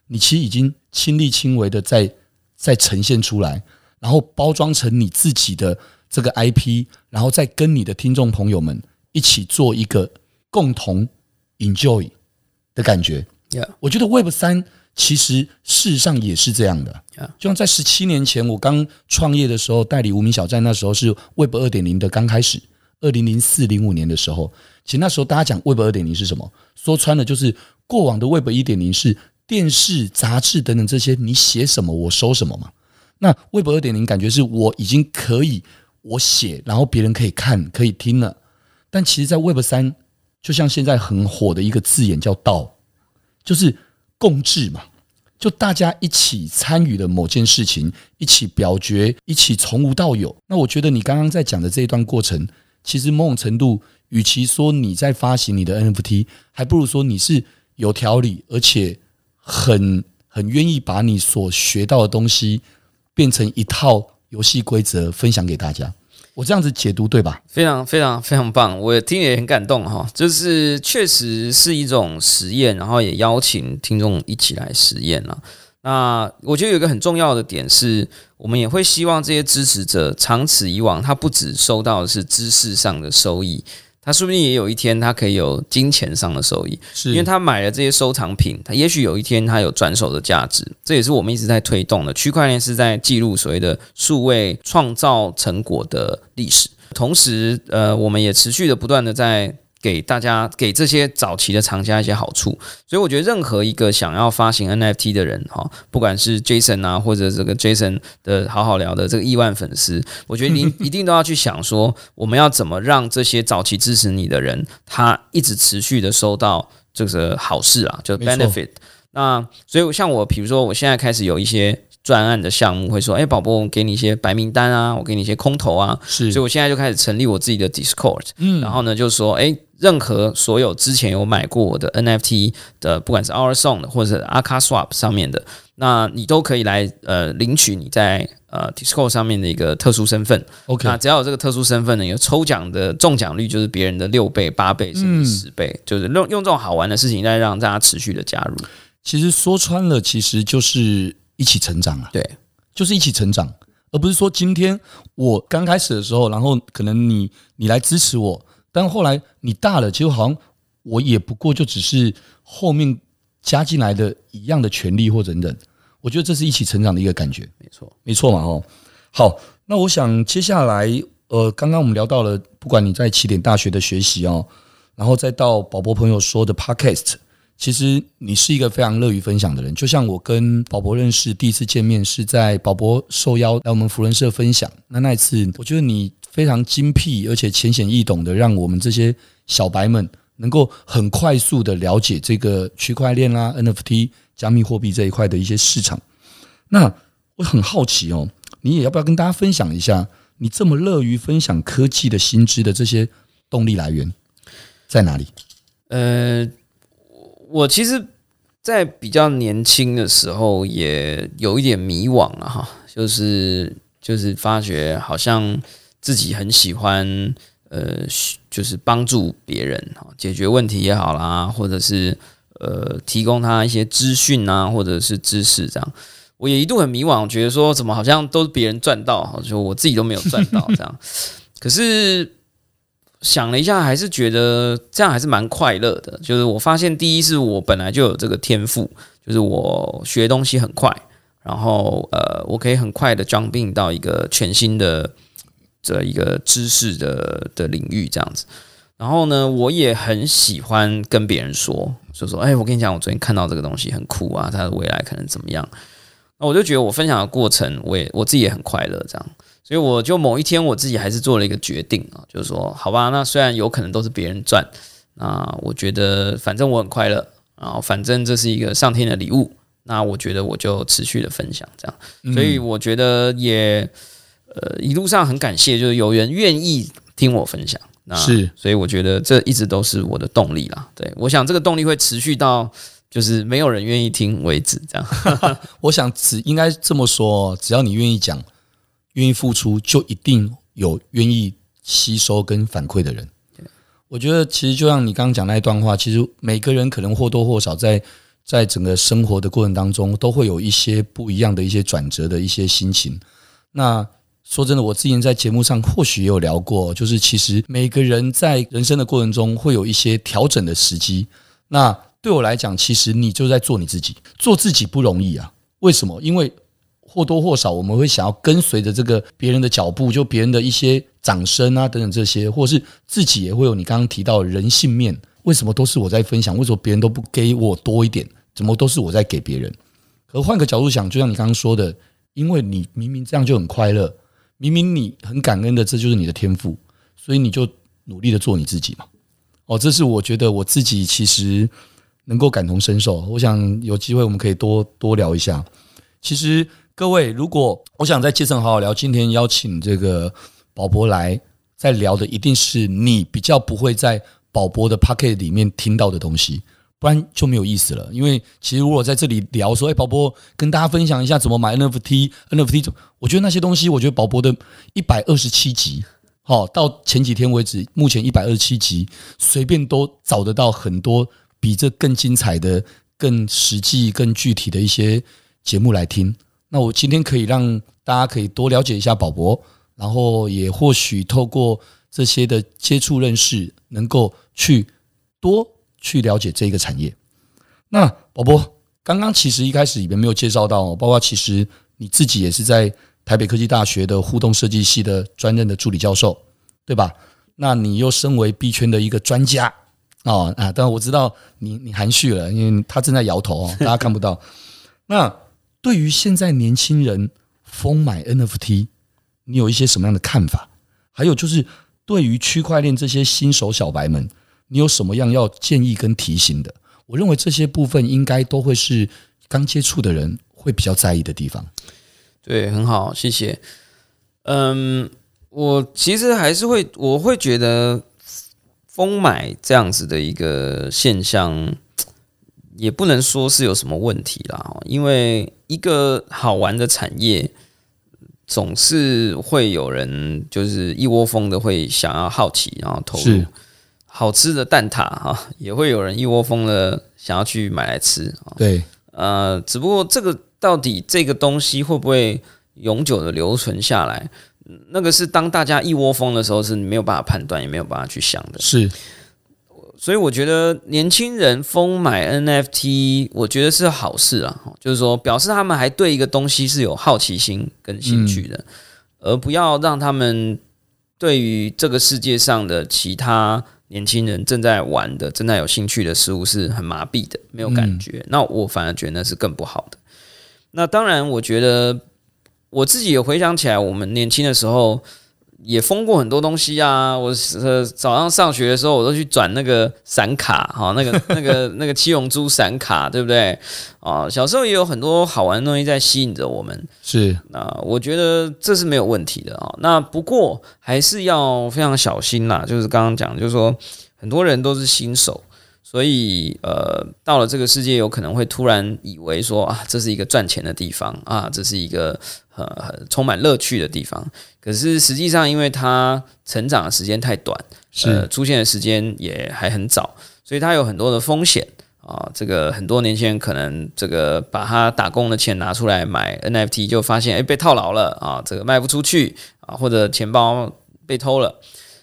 [0.08, 2.12] 你其实已经亲力亲为的在
[2.54, 3.62] 在呈现出来，
[3.98, 5.78] 然后包装成你自己的
[6.10, 10.10] 这个 IP，然后再跟你的听众朋友们一起做一个
[10.50, 11.08] 共同
[11.60, 12.10] enjoy。
[12.76, 13.68] 的感觉，Yeah.
[13.80, 14.62] 我觉得 Web 三
[14.94, 17.02] 其实事实上也是这样的。
[17.16, 17.26] Yeah.
[17.38, 22.62] 就像在十七年前我刚创业的时候，代理无名小站，那时候是 Web 二点零的刚开始，
[23.00, 24.52] 二零零四零五年的时候，
[24.84, 26.52] 其实那时候大家讲 Web 二点零是什么？
[26.74, 32.70] 说穿了就是过往的 Web 一点零是电视、杂志等等这些，你写什么我收什么嘛。
[33.18, 35.64] 那 Web 二点零感觉是我已经可以
[36.02, 38.36] 我写，然后别人可以看可以听了。
[38.90, 39.96] 但其实，在 Web 三。
[40.46, 42.76] 就像现在很火的一个字眼叫“道”，
[43.42, 43.76] 就是
[44.16, 44.80] 共治嘛，
[45.40, 50.36] 就大家一起参与了某件事情，一起表决，一起从无到有。
[50.46, 52.46] 那我觉得你刚刚在讲的这一段过程，
[52.84, 57.42] 其实某种程度，与其说你在发行你的 NFT，还不如说你是
[57.74, 59.00] 有条理，而且
[59.34, 62.62] 很很愿意把你所学到的东西
[63.12, 65.92] 变成一套游戏规则分享给大家。
[66.36, 67.40] 我这样子解读对吧？
[67.48, 70.06] 非常非常非常棒，我听也很感动哈。
[70.12, 75.42] 就是确实是一种实验，然后也邀请听众一起来实验了。
[75.80, 83.64] 那我觉得有一个很重要的点是，我们也会希望这些支持者长此以往，他不只收到的是知识上的收益。
[84.06, 90.64] 他说不定也有一天，他可以有金钱上的收益，是因为他买了这些收藏品，他也许有一天他有转手的价值。
[90.84, 92.14] 这也是我们一直在推动的。
[92.14, 99.56] 区块链是在记录所谓的数位创造成果的历史，同时，呃，我们也持续的不断的在。
[99.86, 118.70] 给大家给这些早期的藏家一些好处，所以我觉得任何一个想要发行 NFT 的人哈，不管是 Jason 啊，或者这个 Jason 的好好聊的这个亿万粉丝，我觉得你一定都要去想说，我们要怎么让这些早期支持你的人，他一直持续的收到这个好事啊，就 benefit。
[119.12, 121.85] 那所以像我，比如说我现在开始有一些。
[122.06, 128.28] 专案的项目会说：“哎，宝宝，我给你一些白名单啊，我给你一些空投啊。”是，所以我现在就开始成立我自己的 Discord。
[128.38, 140.46] 嗯，然后呢，就说：“哎，任何所有之前有买过我的 NFT 的，不管是 Our Song 的或者是 Aka Swap 上面的，那你都可以来呃领取你在呃 Discord 上面的一个特殊身份。
[140.66, 148.56] OK，那只要有这个特殊身份呢，有抽奖的中奖率就是别人的六倍、八倍甚至十倍，嗯、就是用用这种好玩的事情来让大家持续的加入。”
[149.02, 152.10] 其实说穿了，其实就是一起成长啊。
[152.12, 152.22] 对，
[152.74, 153.52] 就是一起成长，
[153.92, 154.78] 而不是说今天
[155.14, 160.36] 我刚开始的时候，然后可能你你来支持我，但后来你大了，其实好像
[160.82, 162.98] 我也不过就只是后面
[163.42, 165.56] 加进来的一样的权利或者等等。
[166.00, 167.48] 我觉得这是一起成长的一个感觉。
[167.58, 168.62] 没错，没错嘛，哦。
[169.10, 170.88] 好，那我想接下来，
[171.28, 174.46] 呃，刚刚我们聊到了，不管你在起点大学的学习哦，
[174.94, 177.14] 然后再到宝博朋友说的 Podcast。
[177.58, 189.14] 其实你是一个非常乐于分享的人，就像我跟宝博认识第一次见面是在宝博受邀来我们扶轮社分享，那那一次我觉得你非常精辟而且浅显易懂的，让我们这些
[189.46, 195.98] 小白们能够很快速的了解这个区块链啦、NFT、加密货币这一块的一些市场。
[196.68, 196.94] 那
[197.36, 198.28] 我很好奇哦，
[198.60, 203.08] 你也要不要跟大家分享一下，你这么乐于分享科技的新知的这些
[203.48, 204.12] 动力来源
[204.86, 205.26] 在哪里？
[205.88, 206.46] 呃。
[207.48, 208.04] 我其实，
[208.60, 215.62] 在比较年轻的时候，也有一点迷惘了哈，就是就是发觉好像
[216.00, 217.34] 自己很喜欢，
[217.68, 218.04] 呃，
[218.50, 222.18] 就是帮助别人哈，解决问题也好啦，或者是
[222.58, 225.92] 呃，提供他一些资讯啊，或者是知识这样。
[226.38, 230.98] 我也一度很迷惘，觉得说怎么好像都是别人赚到哈，就我自己都没有赚到这样。
[231.60, 232.32] 可是。
[233.26, 236.16] 想了一下，还是觉得这样还是蛮快乐的。
[236.22, 238.88] 就是我发现，第一是我本来就有这个天赋，
[239.26, 240.96] 就是我学东西很快，
[241.42, 245.10] 然后呃，我可以很快的 jump in 到一个全新的
[245.82, 248.46] 这一个知识的的领域这样子。
[248.96, 255.68] 然后呢，我也很喜欢跟别人说，就说：“哎，我跟你讲，我昨天看到这个东西很酷啊，它的未来可能怎么样？”
[256.38, 259.26] 那我就觉得我分享的过程，我也我自己也很快乐，这样。
[259.66, 264.64] 所以我就某一天我自己还是做了一个决定啊，就是说，好吧，那虽然有可能都是别人赚，
[265.14, 267.26] 那我觉得反正我很快乐，
[267.60, 269.50] 然后反正这是一个上天的礼物，
[269.82, 272.32] 那我觉得我就持续的分享这样。
[272.32, 273.80] 所以我觉得也
[274.54, 280.88] 呃一路上很感谢，就是有人愿意听我分享，那是，所以我觉得这一直都是我的动力啦。
[280.94, 282.70] 对，我想这个动力会持续到
[283.10, 285.58] 就是没有人愿意听为止，这样。
[285.82, 288.40] 我想只应该这么说，只要你愿意讲。
[289.16, 291.52] 愿意付出，就一定有愿意
[291.82, 293.28] 吸收跟反馈的人。
[294.08, 298.00] 我觉得其实就像你刚刚讲那一段话，其实每个人可能或多或少在
[298.44, 303.18] 在整个生活的过程当中，都会有一些不一样的一些转折的一些心情。
[303.72, 304.06] 那
[304.44, 311.26] 说真的，我之前在节目上或许也有聊过，就是其实每个人在人生的过程中会有一些调整的时机。
[311.68, 315.52] 那对我来讲，其实你就在做你自己，做自己不容易啊。
[315.80, 316.22] 为什么？
[316.22, 316.52] 因为
[317.16, 325.18] 或多或少，我们会想要跟随着这个别人的脚步，就别人的一些掌声啊等等这些，或是自己也会有你刚刚提到人性面。
[325.44, 326.58] 为什么都是我在分享？
[326.58, 328.28] 为什么别人都不给我多一点？
[328.54, 329.72] 怎么都是我在给别人？
[330.26, 331.96] 可换个角度想，就像你刚刚说的，
[332.34, 334.14] 因为你明明这样就很快乐，
[334.58, 336.76] 明明你很感恩的，这就是你的天赋，
[337.16, 337.66] 所以你就
[338.04, 339.06] 努力的做你自己嘛。
[339.64, 341.66] 哦，这是我觉得我自己其实
[342.26, 343.22] 能够感同身受。
[343.22, 345.64] 我想有机会我们可以多多聊一下。
[346.20, 346.68] 其实。
[346.98, 350.32] 各位，如果我想在街上好好聊，今天邀请这个
[350.72, 351.38] 宝博来，
[351.76, 356.62] 在聊的一定是你比较不会在宝博的 Pocket 里面听到的东西，
[356.98, 358.08] 不然就没有意思了。
[358.10, 364.56] 因为其实如果在这里聊说，哎，宝博跟大家分享一下怎么买 NFT，NFT，我觉得那些东西，我觉得宝博的
[364.94, 366.02] 一百二十七集，
[366.40, 369.06] 好，到前几天为止，目前一百二十七集，
[369.36, 371.28] 随便都找得到很多
[371.60, 372.82] 比这更精彩的、
[373.18, 375.22] 更实际、更具体的一些
[375.62, 376.34] 节目来听。
[376.76, 379.58] 那我今天可以让大家可以多了解一下宝博，
[379.94, 384.86] 然后也或许透过这些的接触认识，能够去
[385.40, 385.66] 多
[386.02, 387.16] 去了解这个产业。
[387.88, 388.62] 那宝博
[389.02, 392.92] 刚刚其实一开始里面没有介绍到，包括其实你自己也是在
[393.24, 396.36] 台北科技大学的互动设计系的专任的助理教授，
[396.84, 397.10] 对吧？
[397.54, 399.72] 那你又身为币圈的一个专家
[400.24, 400.70] 啊啊！
[400.70, 404.38] 当然我知道你你含蓄了，因为他正在摇头哦，大家看不到。
[405.06, 405.34] 那
[405.86, 407.30] 对于现在年轻人
[407.62, 408.88] 疯买 NFT，
[409.44, 410.68] 你有一些什么样的看法？
[411.12, 411.64] 还有就是
[412.04, 414.28] 对于区块链这些新手小白们，
[414.66, 416.74] 你有什么样要建议跟提醒的？
[417.06, 419.08] 我认为这些部分应该都会是
[419.46, 421.64] 刚接触的人会比较在意的地方。
[422.42, 423.60] 对，很好，谢谢。
[424.42, 425.08] 嗯，
[425.50, 428.02] 我其实还是会，我会觉得
[428.88, 431.76] 疯买这样子的一个现象。
[432.78, 437.50] 也不能说是有什么问题啦，因为一个好玩的产业，
[438.46, 443.44] 总是会有人就是一窝蜂的会想要好奇，然后投入。
[444.18, 448.34] 好吃的蛋挞哈，也会有人一窝蜂的想要去买来吃。
[448.56, 452.42] 对，呃，只不过这个到底这个东西会不会
[452.76, 454.30] 永久的留存下来？
[454.88, 458.58] 那个是当大家一窝蜂的时候，是你没有办法判断，也没有办法去想的。
[458.58, 458.90] 是，
[460.06, 468.64] 所以我觉得年轻人疯买 NFT，我觉得是好事啊，就是说表示他们还对一个东西是有好奇心跟兴趣的，嗯、
[469.18, 470.60] 而不要让他们
[471.18, 478.20] 对于这个世界上的其他年轻人正在玩的、正在有兴趣的事物是很麻痹的，没有感觉。
[478.20, 479.98] 嗯、那我反而觉得那是更不好的。
[480.70, 481.98] 那当然，我觉得。
[482.68, 485.02] 我自己也回想起来，我们年轻的时候
[485.66, 487.18] 也封过很多东西啊。
[487.18, 493.58] 我呃早上上学的时候，我都去转那个闪卡，哈，那个 那个那个七龙珠闪卡，对不对？
[494.00, 496.88] 啊，小时候也有很多好玩的东西在吸引着我们。
[497.02, 499.74] 是，那我觉得这是没有问题的啊。
[499.78, 503.76] 那不过还是要非常小心啦，就是刚刚讲，就是说
[504.16, 505.42] 很多人都是新手。
[505.82, 512.18] 所以，呃，到了这个世界，有可能会突然以为说啊，这是一个赚钱的地方啊，这是一个
[512.50, 514.26] 很很充满乐趣的地方。
[514.66, 517.56] 可是实际上，因为它成长的时间太短，
[517.92, 521.64] 是呃，出现的时间也还很早，所以它有很多的风险
[522.00, 522.28] 啊。
[522.34, 531.60] 这个很多年轻人可能这个把他打工的钱拿出来买 NFT，就发现哎被套牢了啊，这个卖不出去啊，或者钱包被偷了。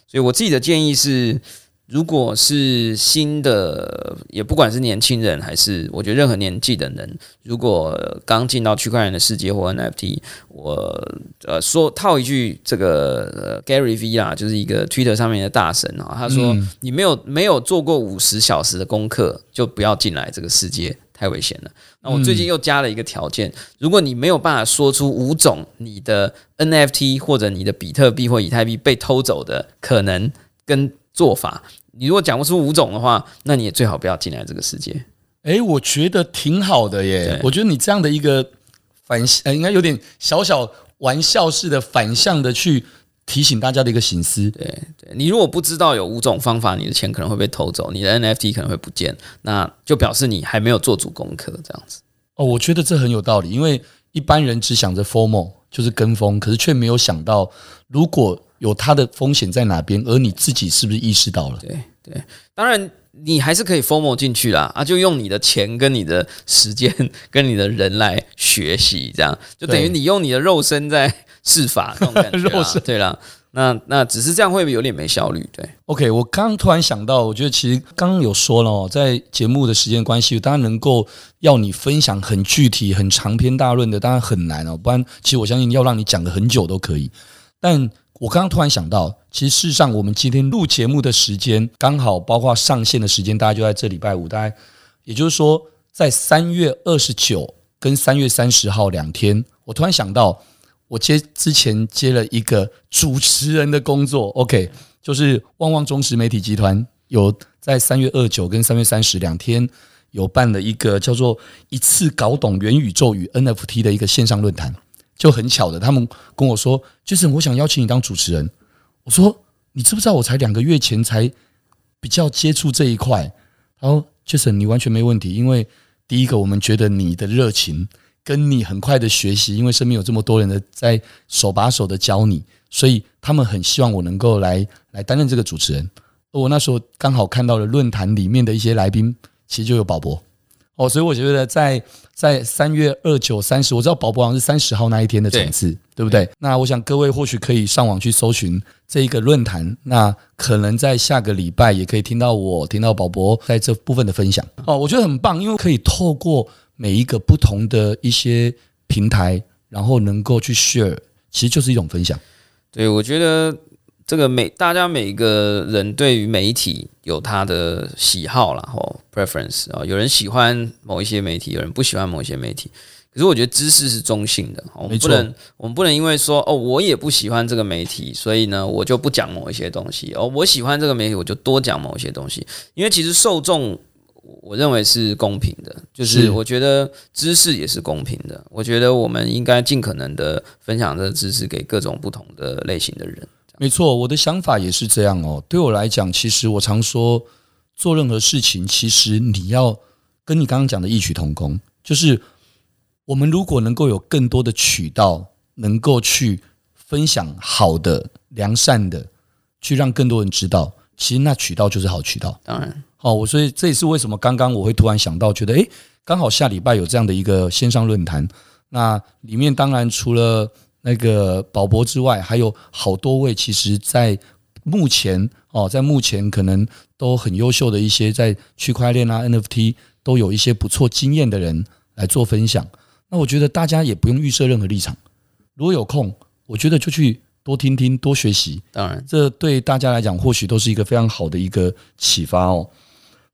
[0.07, 1.41] 所以我自己的建议是。
[1.85, 10.17] 如果是新的，也不管是年轻人还是我觉得任何年纪的人，如果刚进到区块链的世界或 NFT，
[10.47, 11.07] 我
[11.45, 21.71] 呃说套一句这个、呃、Gary V 啊，就是一个 Twitter 上面的大神啊，他说、你没有没有做过五十小时的功课，就不要进来这个世界，太危险了。
[22.01, 30.31] 那我最近又加了一个条件，如果你没有办法说出五种你的 NFT 或者你的比特币或以太币被偷走的可能
[30.65, 31.61] 跟做法。
[31.91, 35.05] 你如果讲不出五种的话，那你也最好不要进来这个世界。
[35.43, 37.39] 哎，我觉得挺好的耶。
[37.43, 38.43] 我觉得你这样的一个
[39.05, 42.83] 反，呃，应该有点小小玩笑式的反向的去
[43.25, 44.49] 提醒大家的一个醒思。
[44.49, 44.65] 对
[44.97, 52.01] 对，你如果不知道有五种方法，你的钱可能会被偷走，你的 NFT 可能会不见，那就表示你还没有做足功课，这样子。
[52.35, 53.79] 哦，我觉得这很有道理，因为
[54.13, 57.51] 一般人只想着 formal 就是跟风，可是却没有想到
[57.87, 58.41] 如果。
[58.63, 61.59] 有它的风险在哪边，而你自己是不是意识到了？
[61.59, 62.23] 对对，
[62.55, 66.89] 当然你还是可以 FOMO 进去啦，啊，就用你的钱跟你的时间
[67.29, 72.37] 跟你的人来学习，这样就等于你用你的肉身在试法这种感觉。
[72.49, 73.19] 肉身对啦，
[73.51, 75.45] 那那只是这样会不会有点没效率？
[75.51, 81.05] 对，OK，我刚刚突然想到，我觉得其实刚刚有说了哦，在节目的时间关系，当然能够
[81.39, 84.77] 要你分享很具体、很长篇大论的，当然很难哦。
[84.77, 87.11] 不然，其实我相信要让你讲个很久都可以，
[87.59, 87.91] 但。
[88.19, 94.55] 我刚刚突然想到，其实事实上，我们今天录节目的时间刚好包括上线的时间，大概就在这礼拜五，大概
[95.03, 95.61] 也就是说，
[95.91, 100.41] 在三月二十九跟三月三十号两天，我突然想到，
[100.87, 109.67] 我接之前接了一个主持人的工作，OK，就是旺旺中时媒体集团有在三月二九跟三月三十两天
[110.11, 111.37] 有办了一个叫做
[111.69, 114.73] “一次搞懂元宇宙与 NFT” 的一个线上论坛。
[115.17, 118.49] 就很巧的，他们跟我说：“Jason，我想邀请你当主持人。”
[119.03, 119.43] 我说
[119.73, 121.31] ：“你知不知道我才两个月前才
[121.99, 123.31] 比较接触这一块？”
[123.79, 125.67] 他说：“Jason，你完全没问题，因为
[126.07, 127.87] 第一个，我们觉得你的热情
[128.23, 135.89] 跟你很快的学习，因为身边有这么多人的在手把手的教你，所以他们很希望我能够来来担任这个主持人。”
[136.31, 139.15] 我那时候刚好看到了论坛里面的一些来宾，
[139.47, 140.23] 其实就有宝博。
[140.75, 141.81] 哦，所以我觉得在
[142.13, 146.27] 在三月二九三十，我知道宝博好像是三十号那一天的场次，对，对不对？
[146.39, 154.45] 那我想各位或许可以上网去搜寻这一个论坛，那可能在下个礼拜也可以听到我听到宝博在这部分的分享。
[154.65, 158.53] 哦，我觉得很棒，因为可以透过每一个不同的一些
[158.87, 160.97] 平台，然后能够去 share，
[161.29, 162.19] 其实就是一种分享。
[162.71, 163.55] 对，我觉得。
[164.05, 172.69] 这个每大家每个人对于媒体有他的喜好啦，哦 preference 啊，有人喜欢某一些媒体，有人不喜欢某一些媒体。
[173.13, 182.47] 可是我觉得知识是中性的，我们不能我们不能因为说哦，我也不喜欢这个媒体，所以呢我就不讲某一些东西哦，我喜欢这个媒体，我就多讲某一些东西。
[182.73, 183.77] 因为其实受众，
[184.41, 188.43] 我认为是公平的，就是我觉得知识也是公平的。
[188.49, 193.27] 我觉得我们应该尽可能的分享这个知识给各种不同的类型的人。
[193.63, 195.41] 没错，我的想法也是这样哦。
[195.47, 197.23] 对我来讲，其实我常说，
[197.73, 199.79] 做任何事情，其实你要
[200.25, 202.21] 跟你刚刚讲的异曲同工，就是
[203.05, 206.41] 我们如果能够有更多的渠道，能够去
[206.75, 209.07] 分享好的、良善的，
[209.61, 212.37] 去让更多人知道，其实那渠道就是好渠道。
[212.43, 215.69] 当然，好，我所以这也是为什么刚刚我会突然想到，觉得诶，
[216.03, 218.27] 刚好下礼拜有这样的一个线上论坛，
[218.67, 220.51] 那里面当然除了
[220.85, 224.19] 那个宝博之外，还有好多位，其实在
[224.63, 226.67] 目前哦，在目前可能
[226.97, 231.65] 都很优秀的一些在区块链啊 NFT 都有一些不错经验的人
[231.95, 232.67] 来做分享。
[233.09, 234.95] 那我觉得大家也不用预设任何立场，
[235.55, 236.13] 如果有空，
[236.47, 238.61] 我觉得就去多听听、多学习。
[238.71, 242.69] 当然，这对大家来讲或许都是一个非常好的一个启发哦。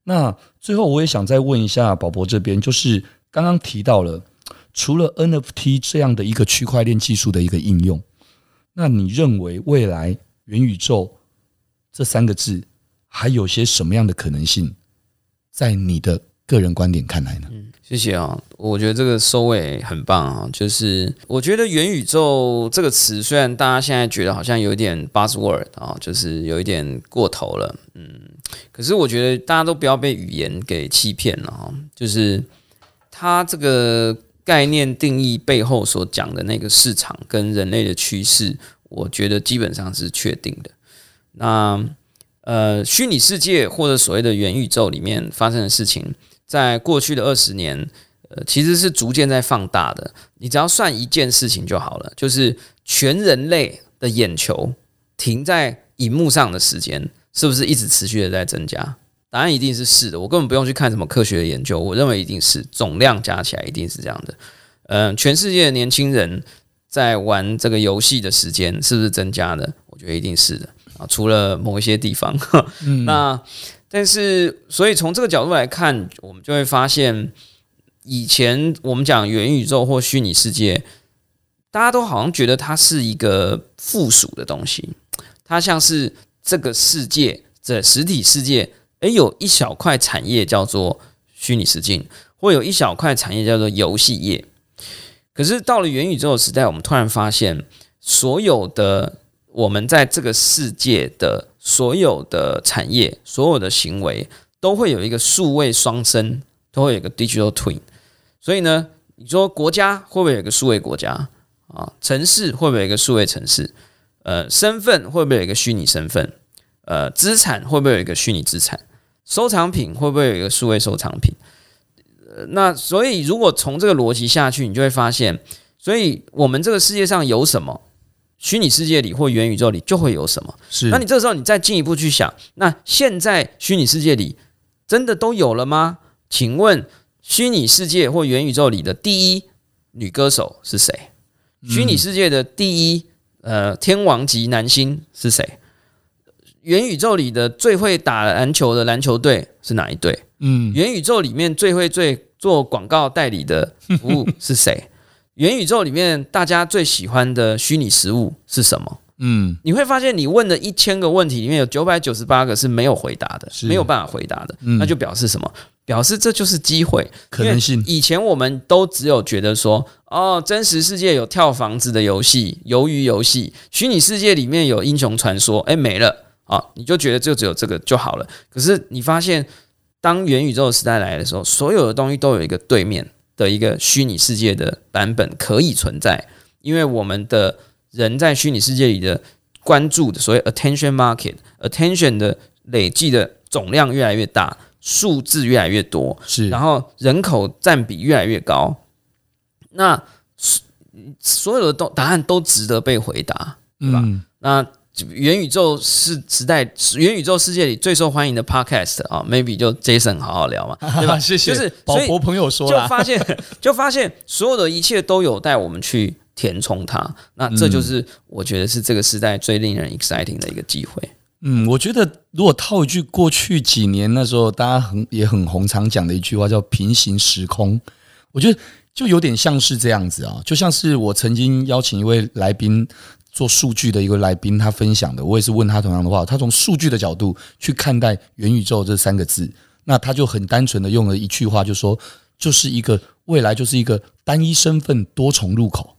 [0.04, 4.22] 那最后我也想再问一下宝博这边，就是刚刚提到了。
[4.72, 8.02] 除了 NFT 这样的一个区块链技术的一个应用，
[8.74, 11.16] 那你认为未来元宇宙
[11.92, 12.62] 这三个字
[13.08, 14.76] 还有些什么样的可能性？
[15.50, 17.48] 在你的个人观点看来呢？
[17.50, 20.48] 嗯，谢谢啊，我觉得这个收尾很棒啊。
[20.52, 28.08] 就是我觉得元宇宙这个词，虽然大家现在觉得好像有点 buzzword 啊，就是有一点过头了，嗯，
[28.70, 31.74] 可是我觉得大家都不要被语言给欺骗了啊。
[31.94, 32.42] 就是
[33.10, 34.16] 它这个。
[34.44, 40.70] 概念定义背后所讲的那个市场跟人类的趋势，我觉得基本上是确定的。
[41.32, 41.84] 那
[42.42, 46.14] 呃，虚拟世界或者所谓的元宇宙里面发生的事情，
[46.46, 47.88] 在过去的二十年，
[48.30, 50.12] 呃，其实是逐渐在放大的。
[50.38, 54.72] 你只要算一件事情就好了，就是全人类的眼球
[55.16, 58.96] 停在荧幕上的时间，是不是一直持续的在增加？
[59.30, 64.34] 答案一定是是的，我根本不用去看什么科学的研究，我认为一定是总量加起来一定是这样的。
[64.88, 66.42] 嗯、呃，全世界的年轻人
[66.88, 69.72] 在玩这个游戏的时间是不是增加的？
[69.86, 70.68] 我觉得一定是的
[70.98, 72.36] 啊，除了某一些地方。
[72.82, 73.40] 嗯、那
[73.88, 77.32] 但是，所以从这个角度来看，我们就会发现，
[78.02, 80.82] 以前我们讲元宇宙或虚拟世界，
[81.70, 84.90] 大家都好像觉得它是一个附属的东西，
[85.44, 86.12] 它像是
[86.42, 88.70] 这个世界，这实体世界。
[89.00, 91.00] 诶，有一小块产业叫做
[91.32, 94.44] 虚拟实境，或有一小块产业叫做游戏业。
[95.32, 97.64] 可是到了元宇宙时代，我们突然发现，
[97.98, 99.18] 所有的
[99.52, 104.28] 我们在这个世界的所有的产业、所有的行为，
[104.60, 107.80] 都会有一个数位双生，都会有一个 digital twin。
[108.38, 111.30] 所以呢，你说国家会不会有一个数位国家
[111.68, 111.94] 啊？
[112.02, 113.74] 城市会不会有一个数位城市？
[114.24, 116.34] 呃，身份会不会有一个虚拟身份？
[116.84, 118.80] 呃，资产会不会有一个虚拟资产？
[119.24, 121.34] 收藏品会不会有一个数位收藏品？
[122.28, 125.40] 呃，那所以如果从这个逻辑下去，你就会发现，
[125.78, 127.80] 所以我们这个世界上有什么，
[128.38, 130.54] 虚拟世界里或元宇宙里就会有什么。
[130.70, 134.36] 是，那你这时候你再进一步去想，那现在虚拟世界里
[134.86, 135.98] 真的都有了吗？
[136.28, 136.86] 请问
[137.20, 139.44] 虚拟世界或元宇宙里的第一
[139.92, 141.10] 女歌手是谁？
[141.68, 143.06] 虚拟世界的第一
[143.42, 145.58] 呃天王级男星是谁？
[146.62, 150.18] 元宇宙里的最会打篮球的篮球队是哪一队？
[150.40, 154.84] 嗯，元宇宙里面最会最做广告代理的服务是谁？
[155.34, 158.98] 元宇宙里面大家最喜欢的虚拟食物是什么？
[159.22, 164.54] 嗯，你会发现你问的一千个问题里面有九百九十八个是没有回答的，没有办法回答的。
[164.60, 165.52] 嗯，那就表示什么？
[165.84, 167.82] 表示这就是机会可能性。
[167.86, 176.29] 以前我们都只有觉得说，哦，真实世界有跳房子的游戏、鱿鱼游戏，虚拟世界里面有英雄传说，哎，没了。
[176.50, 178.26] 啊，你就觉得就只有这个就好了。
[178.48, 179.46] 可是你发现，
[180.00, 186.26] 当元宇宙的时代来的时候，所有的东西都有一个对面的一个虚拟世界的版本可以存在，
[186.60, 187.56] 因为我们的
[187.92, 189.22] 人在虚拟世界里的
[189.62, 198.76] 关注的所谓 attention market，attention 的累计的总量越来越大，数字越来越多，是，然后人口占比越来越高，
[199.70, 200.02] 那
[201.20, 204.02] 所有的都答案都值得被回答，对吧？
[204.04, 204.66] 嗯、那。
[205.08, 206.62] 元宇宙是时代，
[206.96, 211.18] 元宇宙世界里最受欢迎的 podcast 啊，maybe 就 Jason 好好聊嘛， 对吧？
[211.18, 211.54] 谢谢。
[211.54, 217.14] 就是宝博朋友说，就发现， 就发现所有的一切都有待我们去填充它。
[217.34, 221.02] 那这就是我觉得是这个时代最令人 exciting 的一个机会。
[221.42, 227.80] 嗯，我觉得如果套一句过去几年那时候大家很也很红常讲的一句话叫平行时空，
[228.32, 228.58] 我觉得
[228.92, 232.86] 就有点像是这样子啊，就像是我曾经邀请一位来宾。
[233.30, 236.24] 做数据的一个来宾，他分享的，我也是问他同样的话。
[236.24, 239.50] 他从数据的角度去看待元宇宙这三个字，
[239.84, 241.98] 那他就很单纯的用了一句话，就说
[242.38, 245.96] 就是一个未来就是一个单一身份多重入口。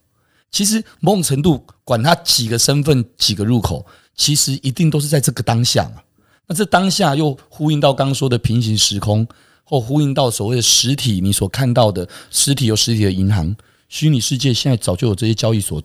[0.52, 6.02] 其实某种程度，管他几个身份几个入口，其实一定都是在这个当下嘛。
[6.48, 9.26] 那这当下又呼应到刚刚说的平行时空，
[9.64, 13.56] 或呼应到所谓的实体，你所看到的实体有实体的银行，
[13.88, 15.82] 虚拟世界现在早就有这些交易所。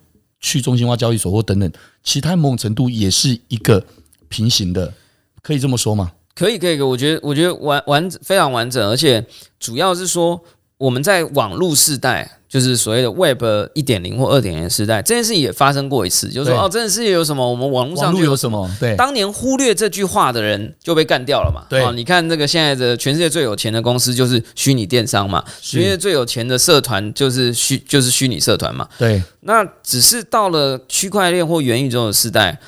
[0.47, 1.69] 去中心化交易所或等等，
[2.05, 3.85] 其他某种程度也是一个
[4.29, 4.95] 平行的，
[5.43, 6.13] 可以这么说吗？
[6.37, 9.27] 可以，可以，我觉得，我觉得完完非常完整，而且
[9.59, 10.41] 主要是说，
[10.79, 18.71] 我们在网络时代，就是所谓的 Web 一点零或二点零时代，这件事情也发生过一次，就是说哦，这件事情有什么，我们网络上就有什么。
[18.79, 21.65] 对，当年忽略这句话的人就被干掉了嘛。
[21.71, 28.87] 对，哦，你看这个现在的全世界最有钱的公司就是虚拟电商嘛，全世界最有钱的社团就是虚就是虚拟社团嘛。
[28.99, 32.61] 对，那只是到了区块链或元宇宙的时代，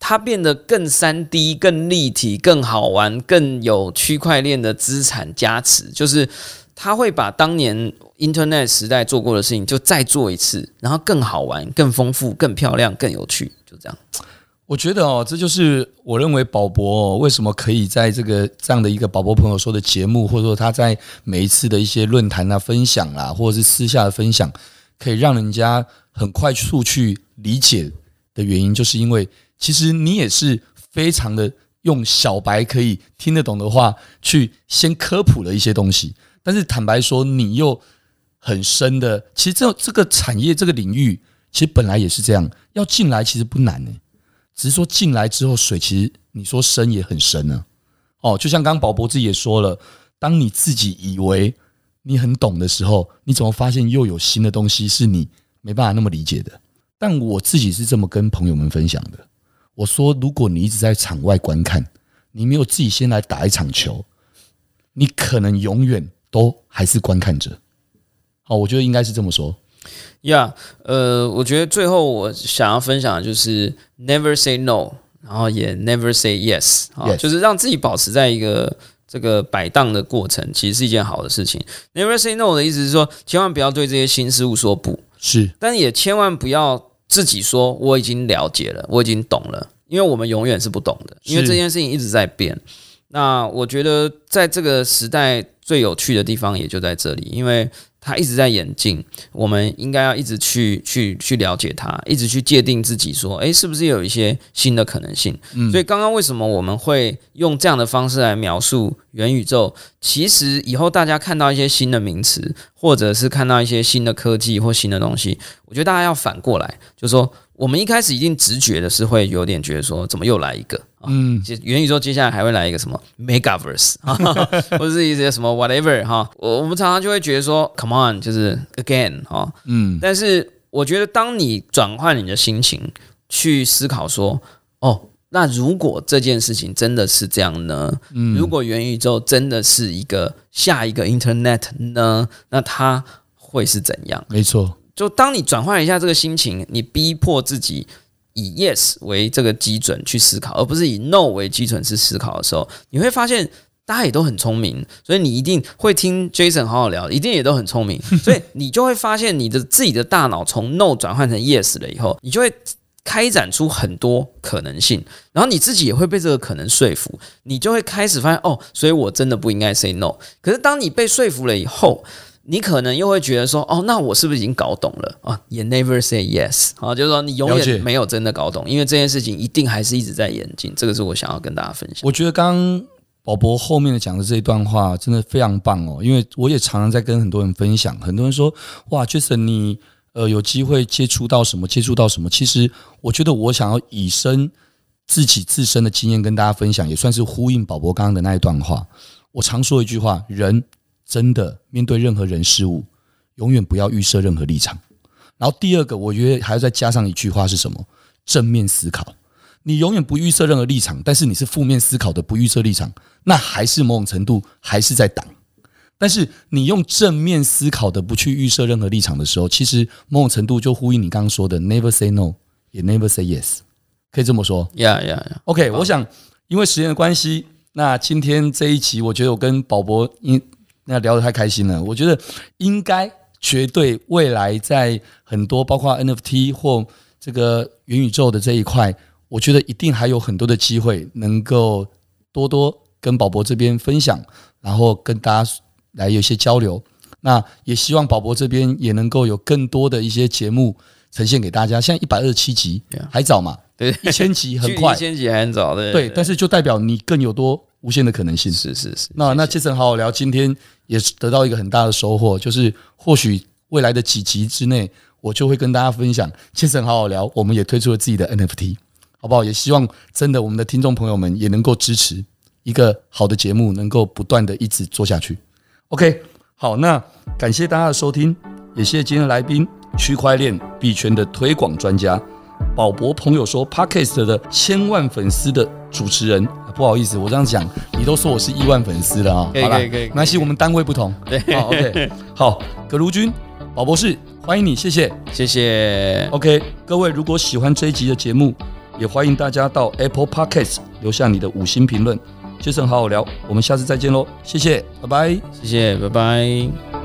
[0.00, 6.26] 它变得更三 D、更立体、更好玩、更有区块链的资产加持，就是。
[6.74, 13.96] 他会把当年 Internet 时代做过的事情就再做一次，然后更好玩、更丰富、更漂亮、更有趣，就这样。
[14.66, 24.50] 我觉得哦，这就是我认为宝博，为什么可以在这个这样的一个宝博朋友说的节目，或者说他在每一次的一些论坛啊、分享啦，或者是私下的分享，
[24.98, 27.92] 可以让人家很快速去理解
[28.32, 30.58] 的原因，就是因为其实你也是
[30.90, 31.52] 非常的
[31.82, 36.14] 用小白可以听得懂的话去先科普了一些东西。
[36.44, 37.80] 但是坦白说，你又
[38.38, 41.18] 很深的，其实这这个产业这个领域，
[41.50, 43.90] 其实本来也是这样，要进来其实不难呢，
[44.54, 47.64] 只是说进来之后水其实你说深也很深呢。
[48.20, 49.80] 哦，就像刚刚宝博自己也说了，
[50.18, 51.54] 当你自己以为
[52.02, 55.26] 你很懂的时候，你怎么发现又有新的东西是你
[55.62, 56.60] 没办法那么理解的？
[56.98, 59.26] 但我自己是这么跟朋友们分享的，
[59.74, 61.86] 我说，如果你一直在场外观看，
[62.32, 64.04] 你没有自己先来打一场球，
[64.92, 66.10] 你可能永远。
[66.34, 67.56] 都还是观看者，
[68.42, 69.54] 好，我觉得应该是这么说。
[70.22, 74.90] 呀、yeah，呃，我觉得最后我想要分享的就是 never say no，
[75.22, 77.18] 然后也 never say yes，啊，yes.
[77.18, 78.76] 就是让自己保持在一个
[79.06, 81.64] 这个摆荡的过程，其实是一件好的事情。
[81.94, 92.60] never say no 的意思是说，千万不要对这些新事物说不，是，但也千万不要自己说我已经了解了，我已经懂了，因为我们永远是不懂的，因为这件事情一直在变。
[93.08, 95.46] 那我觉得在这个时代。
[95.64, 99.02] 最有趣的地方也就在这里，因为它一直在演进，
[99.32, 105.34] 我们应该要一直去去去了解它，一直去界定自己，说，诶，是不是有一些新的可能性？
[105.54, 109.74] 嗯，所以刚刚为什么我们会用这样的方式来描述元宇宙？
[110.02, 117.32] 其实以后大家看到一些新的名词，或者是看到一些新的科技或新的东西，我觉得大家要反过来，就是说。
[117.56, 120.80] 我们一开始一定直觉的是会有点觉得说，怎么又来一个？
[121.06, 123.94] 嗯，元宇宙接下来还会来一个什么 Megaverse
[124.78, 126.28] 或者是一些什么 whatever 哈？
[126.38, 129.52] 我我们常常就会觉得说，Come on，就是 again 哈。
[129.66, 132.90] 嗯，但是我觉得当你转换你的心情
[133.28, 134.40] 去思考说，
[134.80, 138.00] 哦，那如果这件事情真的是这样呢？
[138.14, 142.28] 嗯，如果元宇宙真的是一个下一个 Internet 呢？
[142.48, 143.04] 那它
[143.36, 144.24] 会是怎样？
[144.28, 144.78] 没错。
[144.94, 147.86] 就当你转换一下这个心情，你逼迫自己
[148.34, 153.50] 以 yes 为这个基准去思考，而不是以 no 为基准去思考的时候，你会发现
[153.84, 162.52] 大家也都很聪明，所以你一定会听 Jason 好好聊，一定也都很聪明，所以你就会发现你的自己的大脑从 no 转换成 yes 了以后，你就会
[163.04, 170.16] 开展出很多可能性，然后你自己也会被这个可能说服，你就会开始发现哦，所以我真的不应该 say no。
[170.40, 172.02] 可是当你被说服了以后，
[172.46, 175.40] 你可能又会觉得说，哦，那我是不是已经搞懂了啊？
[175.48, 180.72] 也 never say yes 啊，就是说你永远没有真的搞懂，因为这件事情一定还是一直在演进。
[180.76, 182.00] 这个是我想要跟大家分享。
[182.02, 182.86] 我觉得刚刚
[183.22, 188.52] 宝博后面的讲的这一段话真的非常棒哦，因为我也常常在跟很多人分享，很多人说，
[188.90, 189.78] 哇，Jason 你
[190.12, 191.66] 呃有机会接触到什么？
[191.66, 192.28] 接触到什么？
[192.28, 192.70] 其实
[193.00, 194.50] 我觉得我想要以身
[195.06, 198.86] 自己自身的经验跟大家分享，也算是呼应宝博刚刚的那一段话。
[199.32, 200.62] 我常说一句话，人。
[201.06, 202.84] 真的面对任何人事物，
[203.36, 204.78] 永远不要预设任何立场。
[205.36, 207.86] 然后第二个，我觉得还要再加上一句话是什么？
[208.24, 209.14] 正面思考。
[209.64, 212.92] 你永远不预设任何立场，但是你是负面思考的不预设立场，
[213.24, 215.26] 那还是某种程度还是在挡。
[215.96, 222.34] 但是你用正面思考的不去预设任何立场的时候，其实某种程度就呼应你刚刚说的 “never say no”，
[222.72, 223.58] 也 “never say yes”，
[224.10, 224.68] 可以这么说。
[224.74, 225.36] Yeah, yeah, yeah.
[225.44, 226.06] OK，我想
[226.48, 230.40] 因为时间的关系，那今天这一期，我觉得我跟宝博因
[230.84, 232.18] 那聊得太开心了，我觉得
[232.58, 233.10] 应该
[233.40, 236.86] 绝对未来在很多包括 NFT 或
[237.20, 238.94] 这个元宇宙的这一块，
[239.28, 241.86] 我觉得一定还有很多的机会能够
[242.32, 244.22] 多多跟宝博这边分享，
[244.60, 245.50] 然后跟大家
[245.92, 246.82] 来有一些交流。
[247.20, 250.76] 那也希望宝博这边也能够有更多的一些节目
[251.10, 251.80] 呈现给大家。
[251.80, 253.56] 现在一百二十七集还早嘛？
[253.76, 258.52] 对，一千集很快，一千集还很早，的，对，但是就代表你更有多无限的可能性。
[258.52, 259.08] 是是是。
[259.14, 260.54] 那那 Jason 好好聊，今天。
[260.86, 266.30] 也是得到一个很大的收获，就是或许未来的几集之内，我就会跟大家分享。
[266.52, 268.76] 切成好好聊，我们也推出了自己的 NFT，
[269.20, 269.42] 好不好？
[269.42, 272.24] 也希望真的我们的听众朋友们也能够支持
[272.62, 275.38] 一个好的节目，能够不断的一直做下去。
[275.88, 276.22] OK，
[276.54, 277.02] 好，那
[277.38, 278.34] 感谢大家的收听，
[278.74, 279.66] 也谢谢今天的来宾，
[279.98, 282.20] 区块链币圈的推广专家，
[282.74, 286.46] 宝博朋友说 Podcast 的千万粉丝的主持人。
[286.76, 287.64] 不好意思，我这样讲，
[287.96, 289.48] 你都说我是亿万粉丝了啊。
[289.62, 291.14] 好了，没关系，我们单位不同。
[291.24, 293.32] 对，好，OK，好，葛如君，
[293.76, 296.28] 宝博士，欢迎你，谢谢，谢谢。
[296.32, 298.52] OK，各位，如果喜欢这一集的节目，
[298.98, 302.18] 也欢迎大家到 Apple Podcast 留下你的五星评论。
[302.58, 305.28] 杰森好好聊，我们下次再见喽，谢谢，拜拜，
[305.62, 307.03] 谢谢，拜拜。